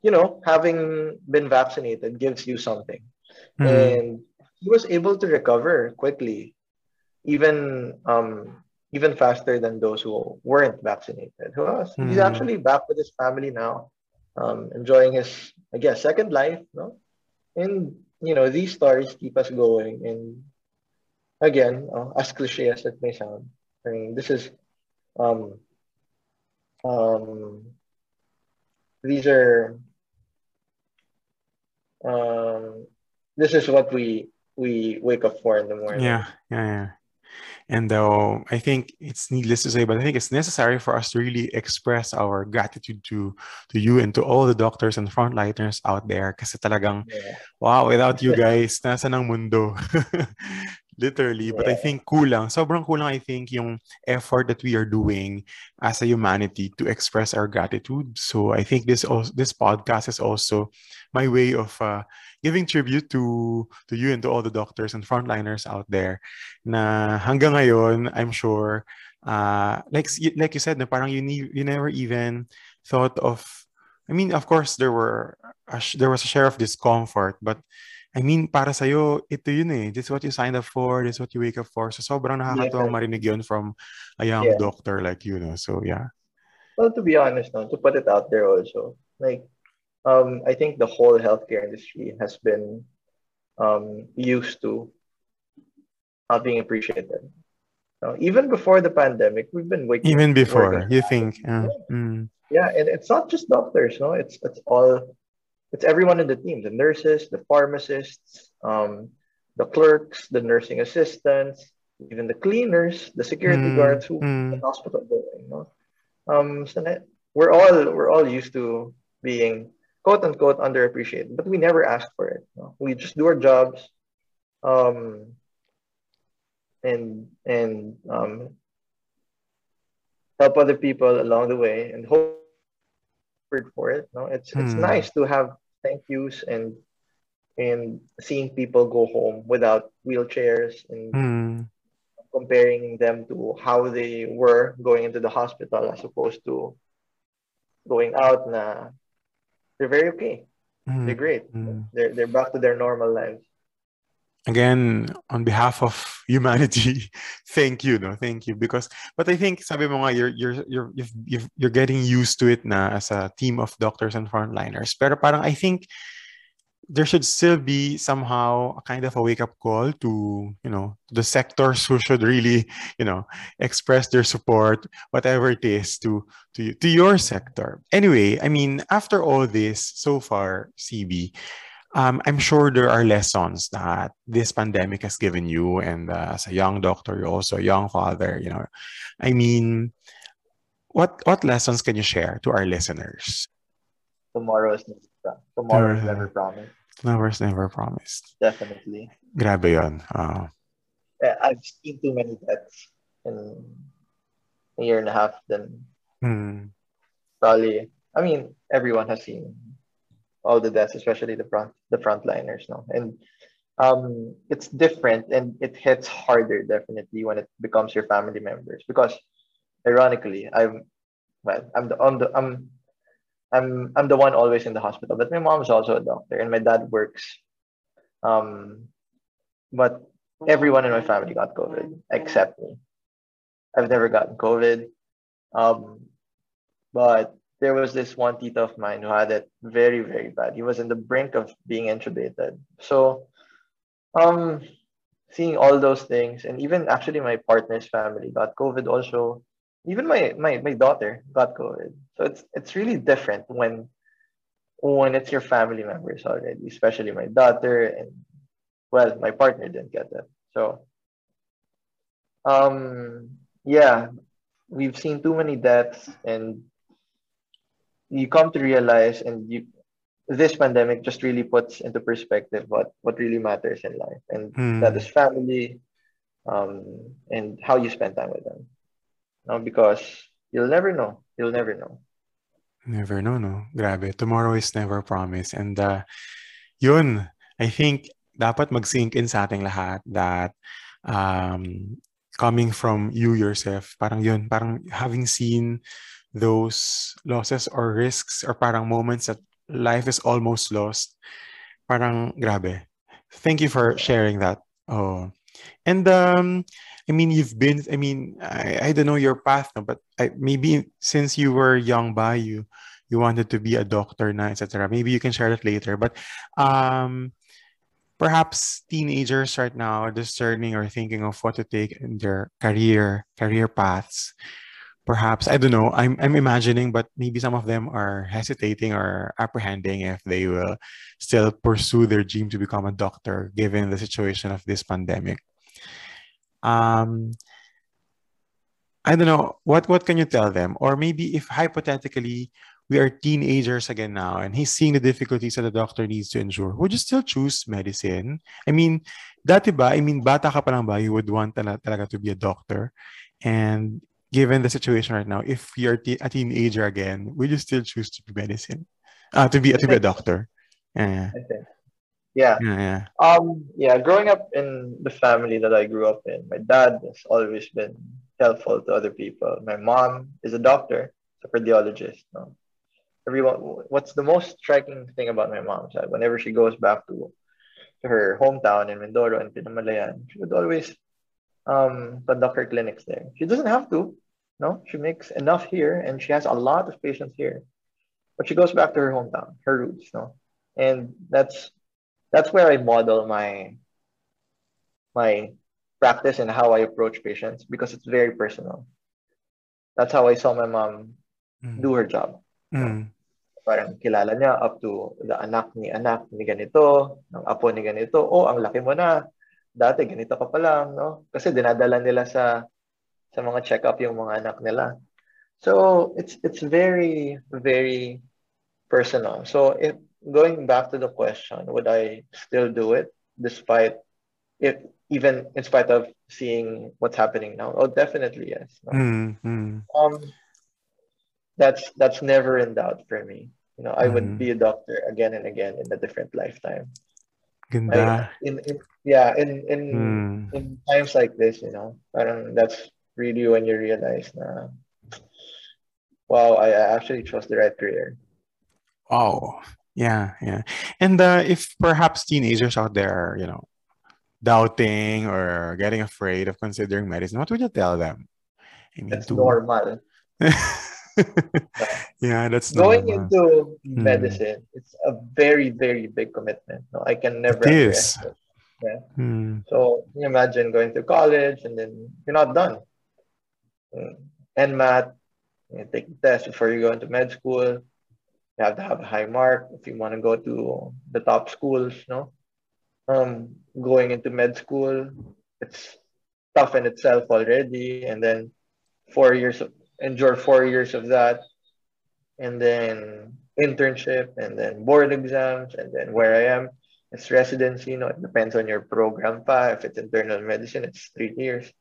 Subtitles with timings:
[0.02, 3.02] you know, having been vaccinated gives you something,
[3.60, 3.66] mm-hmm.
[3.66, 4.20] and
[4.60, 6.56] he was able to recover quickly,
[7.26, 8.64] even um,
[8.94, 11.54] even faster than those who weren't vaccinated.
[11.56, 11.92] Who else?
[11.92, 12.10] Mm-hmm.
[12.10, 13.92] He's actually back with his family now,
[14.36, 16.60] um, enjoying his, I guess, second life.
[16.74, 16.98] No,
[17.56, 20.06] and you know, these stories keep us going.
[20.06, 20.44] And
[21.42, 23.50] again, uh, as cliche as it may sound,
[23.86, 24.50] I mean, this is
[25.20, 25.60] um,
[26.84, 27.74] um,
[29.04, 29.80] these are
[32.04, 32.86] um,
[33.36, 36.04] this is what we we wake up for in the morning.
[36.04, 36.88] Yeah, yeah, yeah.
[37.70, 41.12] And though I think it's needless to say, but I think it's necessary for us
[41.12, 43.36] to really express our gratitude to
[43.70, 46.32] to you and to all the doctors and frontliners out there.
[46.32, 47.36] Kasi talagang, yeah.
[47.60, 49.76] wow, without you guys, nasa ng mundo.
[50.98, 51.52] literally.
[51.52, 55.44] But I think kulang, sobrang kulang I think yung effort that we are doing
[55.82, 58.18] as a humanity to express our gratitude.
[58.18, 60.72] So I think this also, this podcast is also
[61.14, 62.04] my way of uh,
[62.44, 66.20] giving tribute to to you and to all the doctors and frontliners out there.
[66.66, 68.86] Na hanggang ngayon, I'm sure,
[69.24, 72.48] uh, like like you said, na parang you you never even
[72.86, 73.46] thought of.
[74.08, 75.36] I mean, of course, there were
[75.68, 77.60] a, there was a share of discomfort, but
[78.18, 79.94] I mean, para sa'yo, ito yun eh.
[79.94, 81.06] This is what you signed up for.
[81.06, 81.94] This is what you wake up for.
[81.94, 82.94] So, sobrang nakakatuwa yeah.
[82.94, 83.78] marinig yun from
[84.18, 84.58] a young yeah.
[84.58, 85.54] doctor like you, no?
[85.54, 86.10] So, yeah.
[86.82, 89.46] Well, to be honest, no, to put it out there also, like,
[90.02, 92.86] um, I think the whole healthcare industry has been
[93.62, 94.90] um, used to
[96.30, 97.22] not being appreciated.
[98.02, 100.10] No, even before the pandemic, we've been waking.
[100.10, 100.18] Up.
[100.18, 101.38] Even before, you think?
[101.46, 101.94] Uh, yeah.
[101.94, 102.30] Mm.
[102.50, 104.14] yeah, and it's not just doctors, no.
[104.14, 105.18] It's it's all
[105.74, 109.10] it's everyone in the team the nurses the pharmacists um,
[109.58, 111.72] the clerks the nursing assistants
[112.12, 114.52] even the cleaners the security mm, guards who mm.
[114.52, 115.72] the hospital building you know?
[116.28, 116.84] um, so
[117.34, 118.94] we're all we're all used to
[119.24, 119.72] being
[120.04, 122.76] quote unquote underappreciated but we never ask for it you know?
[122.80, 123.90] we just do our jobs
[124.64, 125.34] um,
[126.84, 128.50] and and um,
[130.40, 132.37] help other people along the way and hope
[133.76, 134.10] for it.
[134.14, 134.82] No, it's it's hmm.
[134.82, 136.76] nice to have thank yous and
[137.58, 141.62] and seeing people go home without wheelchairs and hmm.
[142.32, 146.76] comparing them to how they were going into the hospital as opposed to
[147.88, 148.92] going out na
[149.80, 150.46] they're very okay.
[150.88, 151.06] Hmm.
[151.06, 151.44] They're great.
[151.52, 151.88] Hmm.
[151.94, 153.47] They're they're back to their normal lives.
[154.46, 157.10] Again on behalf of humanity
[157.50, 158.16] thank you no?
[158.16, 158.56] Thank you.
[158.56, 162.48] Because but i think sabi mo nga you're you're you're you're, you're getting used to
[162.48, 164.96] it na as a team of doctors and frontliners.
[165.00, 165.88] Pero parang i think
[166.90, 170.96] there should still be somehow a kind of a wake up call to you know
[171.12, 172.64] the sectors who should really
[172.98, 173.28] you know
[173.60, 176.24] express their support whatever it is to
[176.56, 177.82] to to your sector.
[177.92, 181.36] Anyway i mean after all this so far cb
[181.96, 186.48] um, I'm sure there are lessons that this pandemic has given you, and uh, as
[186.48, 188.40] a young doctor, you're also a young father.
[188.42, 188.66] You know,
[189.22, 189.94] I mean,
[190.90, 193.48] what what lessons can you share to our listeners?
[194.36, 194.84] Tomorrow is
[195.56, 196.72] tomorrow is never promised.
[197.00, 198.36] Tomorrow is never promised.
[198.42, 199.10] Definitely.
[199.38, 200.04] Grabe yon.
[200.14, 200.48] Uh,
[201.42, 202.90] I've seen too many deaths
[203.26, 203.64] in
[204.78, 205.34] a year and a half.
[205.48, 205.86] Then
[206.22, 206.74] hmm.
[207.40, 209.56] probably, I mean, everyone has seen
[210.44, 213.18] all the deaths, especially the front the frontliners No, And
[213.78, 219.14] um, it's different and it hits harder definitely when it becomes your family members because
[219.88, 220.86] ironically I'm
[221.44, 222.70] well I'm the on the I'm
[223.52, 226.38] I'm I'm the one always in the hospital, but my mom is also a doctor
[226.38, 227.24] and my dad works.
[228.24, 228.90] Um,
[229.72, 230.02] but
[230.48, 232.76] everyone in my family got COVID except me.
[233.78, 234.88] I've never gotten COVID.
[235.56, 236.02] Um,
[236.94, 240.54] but there was this one tita of mine who had it very, very bad.
[240.54, 242.58] He was in the brink of being intubated.
[242.80, 243.28] So,
[244.20, 244.62] um,
[245.32, 249.44] seeing all those things, and even actually my partner's family got COVID also.
[249.86, 251.94] Even my, my, my daughter got COVID.
[252.18, 253.90] So it's it's really different when
[254.82, 258.12] when it's your family members already, especially my daughter and
[258.92, 260.28] well, my partner didn't get that.
[260.54, 260.82] So
[262.46, 264.08] um yeah,
[264.70, 266.64] we've seen too many deaths and
[268.10, 269.68] you come to realize and you
[270.28, 274.80] this pandemic just really puts into perspective what what really matters in life and Hmm.
[274.84, 275.80] that is family
[276.48, 276.84] um
[277.32, 278.68] and how you spend time with them
[279.48, 280.00] no because
[280.52, 282.00] you'll never know you'll never know
[282.88, 283.68] Never know, no?
[283.76, 284.16] Grabe.
[284.16, 285.52] Tomorrow is never promised.
[285.52, 286.08] And uh,
[286.80, 287.28] yun,
[287.60, 290.56] I think dapat mag-sink in sa ating lahat that
[291.04, 292.00] um,
[292.40, 295.84] coming from you yourself, parang yun, parang having seen
[296.40, 299.38] those losses or risks or parang moments that
[299.70, 301.16] life is almost lost,
[301.88, 302.86] parang grabe.
[303.32, 304.60] Thank you for sharing that.
[304.88, 305.32] Oh.
[305.86, 306.66] And um,
[307.10, 310.32] I mean, you've been, I mean, I, I don't know your path, no, but I,
[310.36, 312.66] maybe since you were young by you,
[313.10, 314.90] you wanted to be a doctor na, etc.
[314.90, 315.96] Maybe you can share that later.
[315.96, 316.18] But
[316.58, 317.32] um,
[318.20, 323.26] perhaps teenagers right now are discerning or thinking of what to take in their career,
[323.38, 324.34] career paths.
[325.08, 329.34] Perhaps, I don't know, I'm, I'm imagining, but maybe some of them are hesitating or
[329.40, 330.76] apprehending if they will
[331.18, 335.40] still pursue their dream to become a doctor given the situation of this pandemic.
[336.62, 337.32] Um,
[339.06, 340.76] I don't know, what, what can you tell them?
[340.84, 342.52] Or maybe if hypothetically
[342.90, 346.40] we are teenagers again now and he's seeing the difficulties that the doctor needs to
[346.42, 348.40] endure, would you still choose medicine?
[348.68, 349.08] I mean,
[349.48, 352.20] dati ba, I mean, bata ka pa lang ba, you would want tala- talaga to
[352.20, 352.92] be a doctor?
[353.42, 354.02] And
[354.40, 358.20] given the situation right now, if you're a teenager again, would you still choose to
[358.26, 358.86] be medicine?
[359.34, 360.48] Uh, to be to be a doctor?
[360.96, 361.58] Yeah, yeah
[362.38, 363.02] yeah, yeah.
[363.18, 367.20] um yeah growing up in the family that i grew up in my dad has
[367.34, 367.94] always been
[368.40, 371.02] helpful to other people my mom is a doctor
[371.44, 372.54] a cardiologist no?
[373.28, 373.58] everyone
[373.94, 377.34] what's the most striking thing about my mom is that whenever she goes back to,
[378.02, 380.96] to her hometown in Mindoro and Pinamalayan, she would always
[381.66, 383.26] um, conduct her clinics there.
[383.38, 384.16] She doesn't have to,
[384.60, 387.64] no, she makes enough here and she has a lot of patients here.
[388.38, 390.36] But she goes back to her hometown, her roots, no?
[390.78, 391.72] And that's
[392.32, 393.76] that's where I model my
[395.16, 395.52] my
[396.00, 398.86] practice and how I approach patients because it's very personal.
[399.98, 401.16] That's how I saw my mom
[401.64, 402.42] Mm, do her job.
[402.74, 403.12] mm,
[403.68, 408.24] parang kilala niya up to the anak ni anak ni ganito, ng apo ni ganito,
[408.24, 409.28] oh, ang laki mo na.
[409.76, 411.28] Dati ganito ka pa lang, no?
[411.30, 412.64] Kasi dinadala nila sa
[413.38, 414.98] sa mga check-up yung mga anak nila.
[415.62, 418.22] So, it's it's very very
[418.90, 419.46] personal.
[419.46, 419.96] So, if
[420.26, 423.98] going back to the question, would I still do it despite
[424.60, 424.78] if
[425.10, 427.74] even in spite of seeing what's happening now?
[427.78, 428.70] Oh, definitely yes.
[428.86, 428.94] no?
[428.94, 429.82] mm, mm.
[429.96, 430.20] um
[431.58, 434.38] that's that's never in doubt for me you know i would Mhm.
[434.38, 436.90] be a doctor again and again in a different lifetime
[437.72, 438.30] Ganda.
[438.30, 440.54] I, in, in yeah in in Mm.
[440.54, 444.70] in times like this you know parang that's really when you realize na
[446.30, 448.18] wow i, I actually chose the right career
[449.10, 449.62] Oh,
[449.96, 450.62] yeah, yeah.
[451.00, 453.64] And uh, if perhaps teenagers out there are, you know,
[454.44, 458.28] doubting or getting afraid of considering medicine, what would you tell them?
[458.60, 459.36] I mean, that's to...
[459.36, 460.00] normal.
[462.22, 463.24] yeah, that's going normal.
[463.24, 464.04] into mm.
[464.04, 464.68] medicine.
[464.74, 466.84] It's a very, very big commitment.
[466.94, 467.68] No, I can never.
[467.68, 468.18] It is.
[468.24, 468.36] It.
[468.84, 469.00] Yeah.
[469.18, 469.64] Mm.
[469.70, 472.78] So you imagine going to college and then you're not done.
[473.94, 474.78] And hmm.
[474.78, 475.12] math,
[475.94, 477.84] take the test before you go into med school.
[478.58, 481.50] You have to have a high mark if you want to go to the top
[481.50, 481.94] schools.
[482.10, 482.32] No,
[483.08, 485.10] um, going into med school,
[485.62, 485.98] it's
[486.56, 488.52] tough in itself already, and then
[489.14, 489.62] four years
[490.02, 491.42] endure four years of that,
[492.40, 496.70] and then internship, and then board exams, and then where I am,
[497.12, 497.92] it's residency.
[497.92, 499.44] You know, it depends on your program.
[499.44, 499.70] Pa.
[499.70, 501.72] If it's internal medicine, it's three years.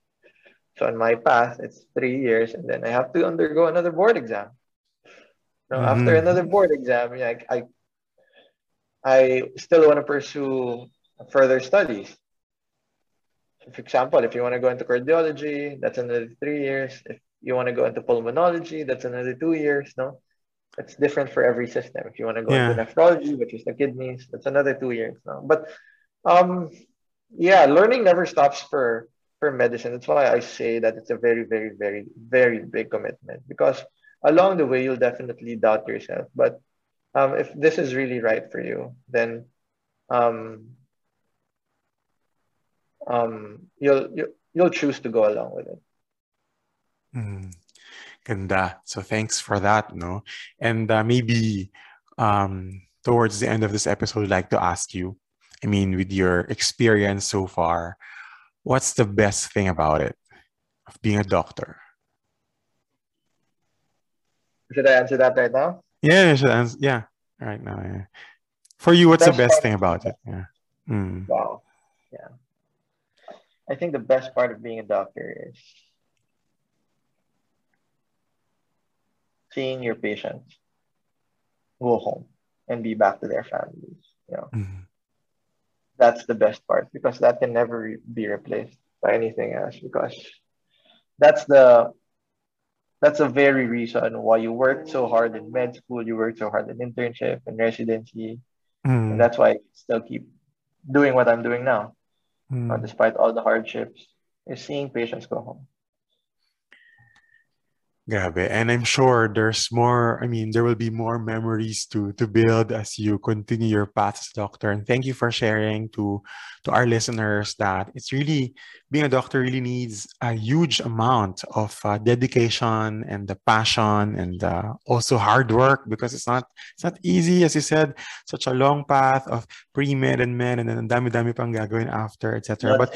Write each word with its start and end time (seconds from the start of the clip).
So 0.79 0.87
on 0.87 0.97
my 0.97 1.15
path, 1.15 1.59
it's 1.63 1.87
three 1.95 2.21
years, 2.21 2.53
and 2.55 2.69
then 2.69 2.85
I 2.85 2.89
have 2.89 3.13
to 3.15 3.27
undergo 3.27 3.67
another 3.67 3.93
board 3.93 4.17
exam. 4.17 4.51
Now, 5.71 5.79
mm-hmm. 5.79 6.01
after 6.01 6.15
another 6.17 6.45
board 6.45 6.71
exam, 6.71 7.13
I, 7.13 7.39
I, 7.49 7.63
I 9.05 9.43
still 9.57 9.87
want 9.87 9.97
to 9.97 10.03
pursue 10.03 10.87
further 11.31 11.61
studies. 11.61 12.15
So 13.65 13.73
for 13.73 13.81
example, 13.81 14.21
if 14.21 14.35
you 14.35 14.43
want 14.43 14.55
to 14.55 14.61
go 14.61 14.69
into 14.69 14.85
cardiology, 14.85 15.81
that's 15.81 15.99
another 15.99 16.29
three 16.41 16.63
years. 16.63 17.03
If 17.07 17.19
you 17.41 17.55
want 17.55 17.69
to 17.69 17.73
go 17.73 17.87
into 17.87 18.03
pulmonology, 18.03 18.87
that's 18.87 19.05
another 19.05 19.35
two 19.35 19.55
years. 19.55 19.95
No, 19.97 20.21
it's 20.77 20.95
different 20.95 21.33
for 21.33 21.43
every 21.43 21.69
system. 21.69 22.05
If 22.07 22.19
you 22.19 22.27
want 22.27 22.37
to 22.37 22.45
go 22.45 22.55
yeah. 22.55 22.71
into 22.71 22.85
nephrology, 22.85 23.39
which 23.39 23.55
is 23.55 23.65
the 23.65 23.73
kidneys, 23.73 24.29
that's 24.31 24.47
another 24.47 24.75
two 24.75 24.91
years. 24.91 25.17
No, 25.25 25.43
but 25.43 25.69
um, 26.25 26.71
yeah, 27.35 27.65
learning 27.65 28.05
never 28.05 28.27
stops 28.27 28.61
for 28.61 29.09
for 29.41 29.51
medicine. 29.53 29.93
That's 29.93 30.09
why 30.09 30.27
I 30.33 30.41
say 30.41 30.79
that 30.79 30.97
it's 30.97 31.11
a 31.11 31.17
very, 31.17 31.45
very, 31.45 31.71
very, 31.77 32.07
very 32.17 32.61
big 32.65 32.91
commitment 32.91 33.43
because 33.49 33.85
along 34.23 34.57
the 34.57 34.67
way 34.67 34.83
you'll 34.83 34.97
definitely 34.97 35.57
doubt 35.57 35.89
yourself. 35.89 36.27
But 36.35 36.61
um, 37.15 37.37
if 37.37 37.53
this 37.55 37.79
is 37.79 37.95
really 37.95 38.21
right 38.21 38.51
for 38.51 38.61
you, 38.61 38.95
then 39.09 39.47
um, 40.11 40.77
um, 43.07 43.69
you'll 43.79 44.11
you, 44.15 44.35
you'll 44.53 44.71
choose 44.71 45.01
to 45.01 45.09
go 45.09 45.29
along 45.29 45.55
with 45.55 45.67
it. 45.69 45.81
Mm, 47.15 47.55
ganda. 48.25 48.81
So 48.85 49.01
thanks 49.01 49.41
for 49.41 49.61
that. 49.61 49.95
No, 49.95 50.25
and 50.61 50.91
uh, 50.91 51.05
maybe 51.05 51.71
um, 52.19 52.83
towards 53.05 53.41
the 53.41 53.49
end 53.49 53.65
of 53.65 53.73
this 53.73 53.87
episode, 53.87 54.25
I'd 54.25 54.31
like 54.31 54.51
to 54.51 54.63
ask 54.63 54.95
you. 54.95 55.17
I 55.65 55.69
mean, 55.69 55.97
with 55.97 56.13
your 56.13 56.41
experience 56.53 57.25
so 57.25 57.47
far, 57.47 57.97
what's 58.67 58.95
the 58.95 59.05
best 59.07 59.53
thing 59.53 59.69
about 59.69 60.01
it 60.01 60.17
of 60.89 61.01
being 61.01 61.19
a 61.19 61.25
doctor? 61.25 61.79
Should 64.75 64.89
I 64.89 64.95
answer 64.95 65.17
that 65.19 65.37
right 65.37 65.53
now? 65.53 65.81
Yeah, 66.03 66.35
should 66.35 66.51
answer. 66.51 66.77
Yeah, 66.81 67.03
right 67.41 67.63
now. 67.63 67.81
Yeah. 67.81 68.05
For 68.79 68.93
you, 68.93 69.09
what's 69.09 69.25
best 69.25 69.37
the 69.37 69.43
best 69.43 69.63
thing 69.63 69.75
about 69.75 70.05
it? 70.05 70.17
Yeah. 70.27 70.45
Mm. 70.91 71.29
Wow. 71.29 71.63
Yeah. 72.13 72.35
I 73.71 73.77
think 73.77 73.93
the 73.93 74.01
best 74.01 74.35
part 74.35 74.51
of 74.51 74.63
being 74.63 74.81
a 74.81 74.83
doctor 74.83 75.47
is 75.49 75.57
seeing 79.53 79.85
your 79.85 79.95
patients 79.95 80.59
go 81.81 81.99
home 81.99 82.27
and 82.67 82.83
be 82.83 82.95
back 82.95 83.21
to 83.21 83.29
their 83.29 83.45
families. 83.45 84.03
You 84.29 84.37
know, 84.37 84.49
mm-hmm. 84.53 84.83
That's 85.99 86.27
the 86.27 86.35
best 86.35 86.67
part 86.67 86.89
because 86.93 87.19
that 87.21 87.41
can 87.41 87.53
never 87.53 87.97
be 88.13 88.27
replaced 88.29 88.79
by 89.03 89.15
anything 89.15 89.55
else. 89.55 89.77
Because 89.79 90.15
that's 91.19 91.45
the 91.45 91.93
that's 93.01 93.21
a 93.21 93.29
very 93.29 93.67
reason 93.67 94.23
why 94.23 94.39
you 94.39 94.53
worked 94.53 94.89
so 94.89 95.07
hard 95.07 95.37
in 95.37 95.53
med 95.53 95.77
school, 95.77 96.07
you 96.07 96.17
worked 96.17 96.39
so 96.39 96.51
hard 96.51 96.69
in 96.71 96.79
internship 96.79 97.41
and 97.47 97.59
residency, 97.59 98.41
mm. 98.87 99.11
and 99.13 99.21
that's 99.21 99.37
why 99.37 99.51
I 99.51 99.57
still 99.75 100.01
keep 100.01 100.29
doing 100.91 101.15
what 101.15 101.29
I'm 101.29 101.43
doing 101.43 101.65
now 101.65 101.97
mm. 102.53 102.73
uh, 102.73 102.77
despite 102.79 103.17
all 103.17 103.33
the 103.33 103.43
hardships, 103.43 104.07
is 104.47 104.63
seeing 104.63 104.91
patients 104.91 105.27
go 105.27 105.41
home. 105.41 105.67
Grabe. 108.09 108.47
And 108.49 108.71
I'm 108.71 108.85
sure 108.85 109.27
there's 109.27 109.67
more, 109.73 110.23
I 110.23 110.29
mean, 110.29 110.53
there 110.53 110.63
will 110.63 110.77
be 110.77 110.91
more 110.91 111.19
memories 111.19 111.87
to 111.87 112.13
to 112.13 112.29
build 112.29 112.71
as 112.71 112.99
you 112.99 113.19
continue 113.19 113.67
your 113.67 113.87
path 113.87 114.23
as 114.23 114.31
a 114.31 114.47
doctor. 114.47 114.71
And 114.71 114.87
thank 114.87 115.07
you 115.07 115.13
for 115.13 115.33
sharing 115.33 115.89
to 115.99 116.23
to 116.63 116.71
our 116.71 116.87
listeners 116.87 117.57
that 117.59 117.91
it's 117.97 118.13
really 118.13 118.55
being 118.93 119.07
a 119.07 119.09
doctor 119.09 119.41
really 119.41 119.61
needs 119.61 120.07
a 120.21 120.35
huge 120.35 120.79
amount 120.79 121.43
of 121.51 121.75
uh, 121.83 121.99
dedication 121.99 123.03
and 123.09 123.27
the 123.27 123.35
passion 123.45 124.15
and 124.15 124.39
uh, 124.45 124.75
also 124.87 125.19
hard 125.19 125.51
work 125.51 125.83
because 125.89 126.15
it's 126.15 126.29
not 126.29 126.47
it's 126.75 126.85
not 126.85 126.99
easy 127.03 127.43
as 127.43 127.57
you 127.57 127.61
said 127.61 127.95
such 128.31 128.47
a 128.47 128.55
long 128.55 128.85
path 128.85 129.27
of 129.27 129.47
pre-med 129.75 130.21
and 130.21 130.39
med 130.39 130.61
and 130.61 130.69
then 130.69 130.87
dami-dami 130.87 131.35
pang 131.35 131.53
gagawin 131.53 131.91
after 131.91 132.37
etc. 132.37 132.79
But 132.79 132.95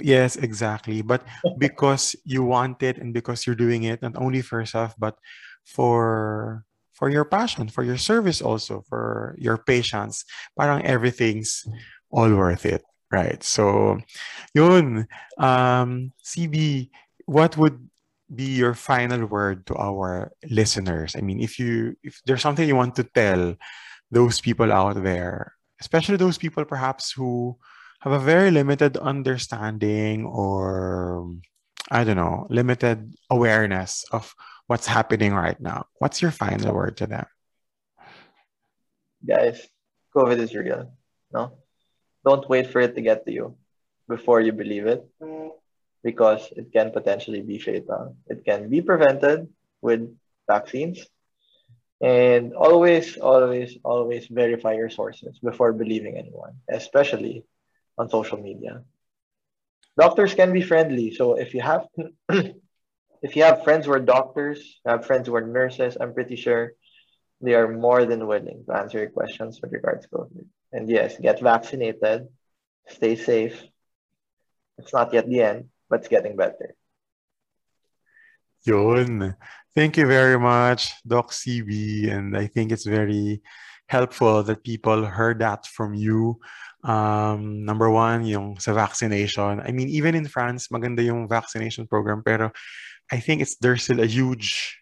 Yes, 0.00 0.36
exactly. 0.36 1.02
But 1.02 1.22
because 1.58 2.16
you 2.24 2.42
want 2.42 2.82
it 2.82 2.98
and 2.98 3.14
because 3.14 3.46
you're 3.46 3.56
doing 3.56 3.84
it 3.84 4.02
not 4.02 4.16
only 4.16 4.42
for 4.42 4.60
yourself 4.60 4.94
but 4.98 5.16
for 5.64 6.64
for 6.98 7.08
your 7.08 7.24
passion, 7.24 7.68
for 7.68 7.84
your 7.84 7.96
service 7.96 8.42
also, 8.42 8.82
for 8.88 9.36
your 9.38 9.56
patients, 9.56 10.24
parang 10.58 10.84
everything's 10.84 11.62
all 12.10 12.28
worth 12.34 12.66
it, 12.66 12.82
right? 13.12 13.40
So, 13.44 14.00
yun, 14.52 15.06
um, 15.38 16.10
CB, 16.24 16.90
what 17.26 17.56
would 17.56 17.78
be 18.34 18.50
your 18.58 18.74
final 18.74 19.26
word 19.26 19.64
to 19.66 19.76
our 19.76 20.32
listeners? 20.50 21.14
I 21.16 21.20
mean, 21.20 21.40
if 21.40 21.58
you 21.58 21.94
if 22.02 22.20
there's 22.26 22.42
something 22.42 22.66
you 22.66 22.74
want 22.76 22.96
to 22.96 23.04
tell 23.04 23.54
those 24.10 24.40
people 24.40 24.72
out 24.72 25.02
there, 25.02 25.54
especially 25.80 26.16
those 26.16 26.38
people 26.38 26.64
perhaps 26.64 27.12
who 27.12 27.56
have 28.00 28.12
a 28.12 28.18
very 28.18 28.50
limited 28.50 28.96
understanding 28.96 30.24
or 30.24 31.34
I 31.90 32.04
don't 32.04 32.16
know, 32.16 32.46
limited 32.50 33.14
awareness 33.30 34.04
of 34.12 34.34
what's 34.66 34.86
happening 34.86 35.32
right 35.32 35.58
now. 35.58 35.86
What's 35.98 36.20
your 36.20 36.30
final 36.30 36.74
word 36.74 36.98
to 36.98 37.06
them? 37.06 37.26
Guys, 39.24 39.66
COVID 40.14 40.38
is 40.38 40.54
real. 40.54 40.92
No? 41.32 41.52
Don't 42.24 42.48
wait 42.48 42.70
for 42.70 42.80
it 42.80 42.94
to 42.94 43.00
get 43.00 43.24
to 43.24 43.32
you 43.32 43.56
before 44.06 44.40
you 44.40 44.52
believe 44.52 44.86
it 44.86 45.04
because 46.04 46.52
it 46.52 46.72
can 46.72 46.92
potentially 46.92 47.40
be 47.40 47.58
fatal. 47.58 48.16
It 48.26 48.44
can 48.44 48.68
be 48.68 48.82
prevented 48.82 49.48
with 49.80 50.14
vaccines. 50.46 51.04
And 52.00 52.54
always, 52.54 53.16
always, 53.16 53.76
always 53.82 54.28
verify 54.28 54.74
your 54.74 54.90
sources 54.90 55.40
before 55.40 55.72
believing 55.72 56.16
anyone, 56.16 56.60
especially 56.70 57.44
on 57.98 58.08
social 58.08 58.38
media. 58.38 58.82
Doctors 59.98 60.34
can 60.34 60.52
be 60.52 60.62
friendly. 60.62 61.12
So 61.12 61.34
if 61.34 61.54
you 61.54 61.60
have 61.60 61.86
if 63.22 63.34
you 63.36 63.42
have 63.42 63.64
friends 63.64 63.86
who 63.86 63.92
are 63.92 64.00
doctors, 64.00 64.80
have 64.86 65.06
friends 65.06 65.26
who 65.26 65.34
are 65.34 65.46
nurses, 65.46 65.96
I'm 66.00 66.14
pretty 66.14 66.36
sure 66.36 66.72
they 67.40 67.54
are 67.54 67.68
more 67.68 68.04
than 68.04 68.26
willing 68.26 68.64
to 68.66 68.76
answer 68.76 68.98
your 68.98 69.10
questions 69.10 69.60
with 69.60 69.72
regards 69.72 70.06
to 70.06 70.10
COVID. 70.10 70.46
And 70.72 70.88
yes, 70.88 71.18
get 71.18 71.40
vaccinated, 71.40 72.28
stay 72.88 73.16
safe. 73.16 73.62
It's 74.78 74.92
not 74.92 75.12
yet 75.12 75.28
the 75.28 75.42
end, 75.42 75.68
but 75.88 76.00
it's 76.00 76.08
getting 76.08 76.36
better. 76.36 76.74
Yun. 78.64 79.34
Thank 79.74 79.96
you 79.96 80.06
very 80.06 80.38
much, 80.38 80.92
Doc 81.06 81.30
CB. 81.30 82.10
And 82.10 82.36
I 82.36 82.46
think 82.46 82.72
it's 82.72 82.86
very 82.86 83.40
helpful 83.88 84.42
that 84.44 84.62
people 84.62 85.04
heard 85.04 85.40
that 85.40 85.66
from 85.66 85.94
you. 85.94 86.38
Um, 86.84 87.64
number 87.64 87.90
one, 87.90 88.24
yung 88.24 88.60
sa 88.60 88.72
vaccination. 88.72 89.60
I 89.60 89.72
mean, 89.72 89.88
even 89.88 90.14
in 90.14 90.28
France, 90.28 90.68
maganda 90.68 91.02
yung 91.02 91.26
vaccination 91.26 91.88
program, 91.88 92.22
pero 92.22 92.52
I 93.10 93.18
think 93.18 93.42
it's 93.42 93.56
there's 93.58 93.82
still 93.82 94.00
a 94.00 94.06
huge 94.06 94.78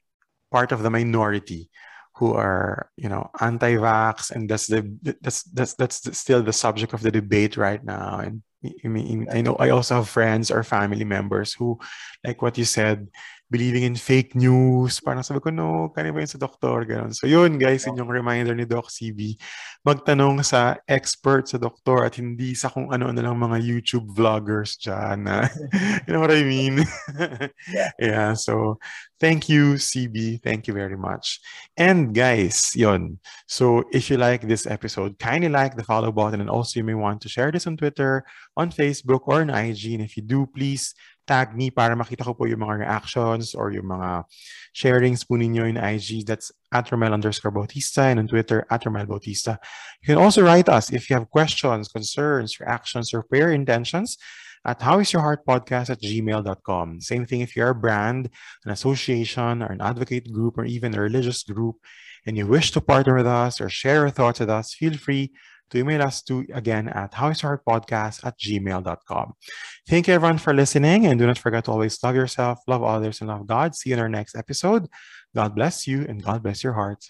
part 0.53 0.73
of 0.73 0.83
the 0.83 0.91
minority 0.91 1.71
who 2.17 2.33
are, 2.33 2.91
you 2.97 3.09
know, 3.09 3.31
anti-vax, 3.41 4.31
and 4.31 4.49
that's 4.49 4.67
the 4.67 4.85
that's 5.21 5.45
that's 5.53 5.75
that's 5.75 6.19
still 6.19 6.43
the 6.43 6.53
subject 6.53 6.93
of 6.93 7.03
the 7.03 7.11
debate 7.11 7.57
right 7.57 7.85
now. 7.85 8.19
And 8.21 8.43
I 8.85 8.89
mean, 8.89 9.29
I 9.31 9.41
know 9.41 9.57
I 9.57 9.71
also 9.71 9.97
have 9.97 10.09
friends 10.09 10.51
or 10.51 10.65
family 10.65 11.05
members 11.05 11.53
who, 11.53 11.79
like 12.25 12.41
what 12.41 12.59
you 12.59 12.65
said, 12.65 13.09
believing 13.51 13.87
in 13.87 13.95
fake 13.95 14.35
news. 14.35 14.99
Parang 14.99 15.23
sabi 15.23 15.39
ko, 15.39 15.55
no, 15.55 15.95
kanya 15.95 16.11
ba 16.11 16.23
yun 16.23 16.31
sa 16.31 16.43
doktor? 16.43 16.83
Ganun. 16.83 17.15
So 17.15 17.31
yun, 17.31 17.59
guys, 17.63 17.87
yun 17.87 17.99
yung 17.99 18.11
reminder 18.11 18.55
ni 18.59 18.67
Doc 18.67 18.91
CB. 18.91 19.39
Magtanong 19.87 20.43
sa 20.43 20.75
expert 20.91 21.47
sa 21.47 21.59
doktor 21.59 22.03
at 22.03 22.19
hindi 22.19 22.59
sa 22.59 22.67
kung 22.67 22.91
ano-ano 22.91 23.23
lang 23.23 23.39
mga 23.39 23.59
YouTube 23.63 24.11
vloggers 24.11 24.75
dyan. 24.83 25.27
You 26.07 26.15
know 26.15 26.23
what 26.23 26.35
I 26.35 26.43
mean? 26.43 26.83
Yeah, 27.99 28.35
so 28.35 28.79
thank 29.21 29.49
you, 29.49 29.79
CB. 29.79 30.43
Thank 30.43 30.67
you 30.67 30.75
very 30.75 30.97
much. 30.97 31.39
And 31.77 32.15
guys, 32.15 32.75
yun. 32.75 33.19
So 33.47 33.85
if 33.93 34.11
you 34.11 34.17
like 34.17 34.47
this 34.47 34.67
episode, 34.67 35.19
kindly 35.19 35.49
like 35.49 35.77
the 35.77 35.87
follow 35.87 36.11
button 36.11 36.41
and 36.41 36.51
also 36.51 36.81
you 36.81 36.85
may 36.85 36.95
want 36.95 37.23
to 37.23 37.29
share 37.29 37.51
this 37.51 37.67
on 37.67 37.77
Twitter, 37.77 38.25
on 38.57 38.71
Facebook, 38.71 39.27
or 39.27 39.41
on 39.41 39.51
IG. 39.51 39.95
And 39.95 40.03
if 40.03 40.17
you 40.17 40.23
do, 40.23 40.47
please 40.47 40.95
tag 41.27 41.57
me 41.57 41.71
para 41.71 41.99
makita 41.99 42.25
ko 42.25 42.33
po 42.35 42.47
yung 42.47 42.63
mga 42.63 42.87
reactions 42.87 43.55
or 43.55 43.75
yung 43.75 43.91
mga 43.91 44.25
sharings 44.73 45.27
po 45.27 45.35
ninyo 45.35 45.67
in 45.69 45.77
IG. 45.77 46.25
That's 46.25 46.55
at 46.73 46.89
Romel 46.89 47.13
underscore 47.13 47.51
Bautista 47.51 48.07
and 48.07 48.19
on 48.19 48.29
Twitter 48.29 48.67
at 48.71 48.85
Romel 48.85 49.07
Bautista. 49.07 49.59
You 50.03 50.15
can 50.15 50.23
also 50.23 50.43
write 50.43 50.69
us 50.69 50.93
if 50.93 51.11
you 51.11 51.17
have 51.17 51.31
questions, 51.31 51.89
concerns, 51.89 52.61
reactions, 52.61 53.13
or 53.13 53.23
prayer 53.23 53.51
intentions 53.51 54.17
at 54.65 54.81
howisyourheartpodcast 54.81 55.91
at 55.91 56.03
gmail.com. 56.03 57.01
Same 57.01 57.27
thing 57.27 57.41
if 57.41 57.55
you're 57.55 57.71
a 57.71 57.75
brand, 57.75 58.31
an 58.65 58.71
association, 58.73 59.63
or 59.63 59.71
an 59.71 59.81
advocate 59.81 60.33
group, 60.33 60.59
or 60.59 60.65
even 60.65 60.95
a 60.95 61.01
religious 61.01 61.43
group, 61.43 61.77
and 62.27 62.37
you 62.37 62.47
wish 62.47 62.73
to 62.73 62.81
partner 62.81 63.15
with 63.15 63.27
us 63.27 63.61
or 63.61 63.69
share 63.69 64.03
your 64.03 64.11
thoughts 64.11 64.41
with 64.41 64.51
us, 64.51 64.75
feel 64.75 64.97
free 64.99 65.33
to 65.71 65.79
email 65.79 66.03
us 66.03 66.23
to 66.23 66.47
again 66.53 66.89
at 66.89 67.13
howisyourheartpodcast 67.13 68.25
at 68.25 68.39
gmail.com. 68.39 69.33
Thank 69.89 70.09
you 70.09 70.15
everyone 70.15 70.39
for 70.39 70.55
listening, 70.55 71.07
and 71.07 71.19
do 71.19 71.27
not 71.27 71.39
forget 71.39 71.65
to 71.65 71.73
always 71.73 72.03
love 72.03 72.15
yourself, 72.15 72.61
love 72.67 72.83
others, 72.83 73.21
and 73.21 73.29
love 73.29 73.47
God. 73.47 73.75
See 73.75 73.91
you 73.91 73.97
in 73.97 74.01
our 74.01 74.09
next 74.09 74.37
episode. 74.37 74.89
God 75.35 75.55
bless 75.55 75.87
you, 75.87 76.07
and 76.09 76.23
God 76.23 76.43
bless 76.43 76.63
your 76.63 76.73
heart. 76.73 77.05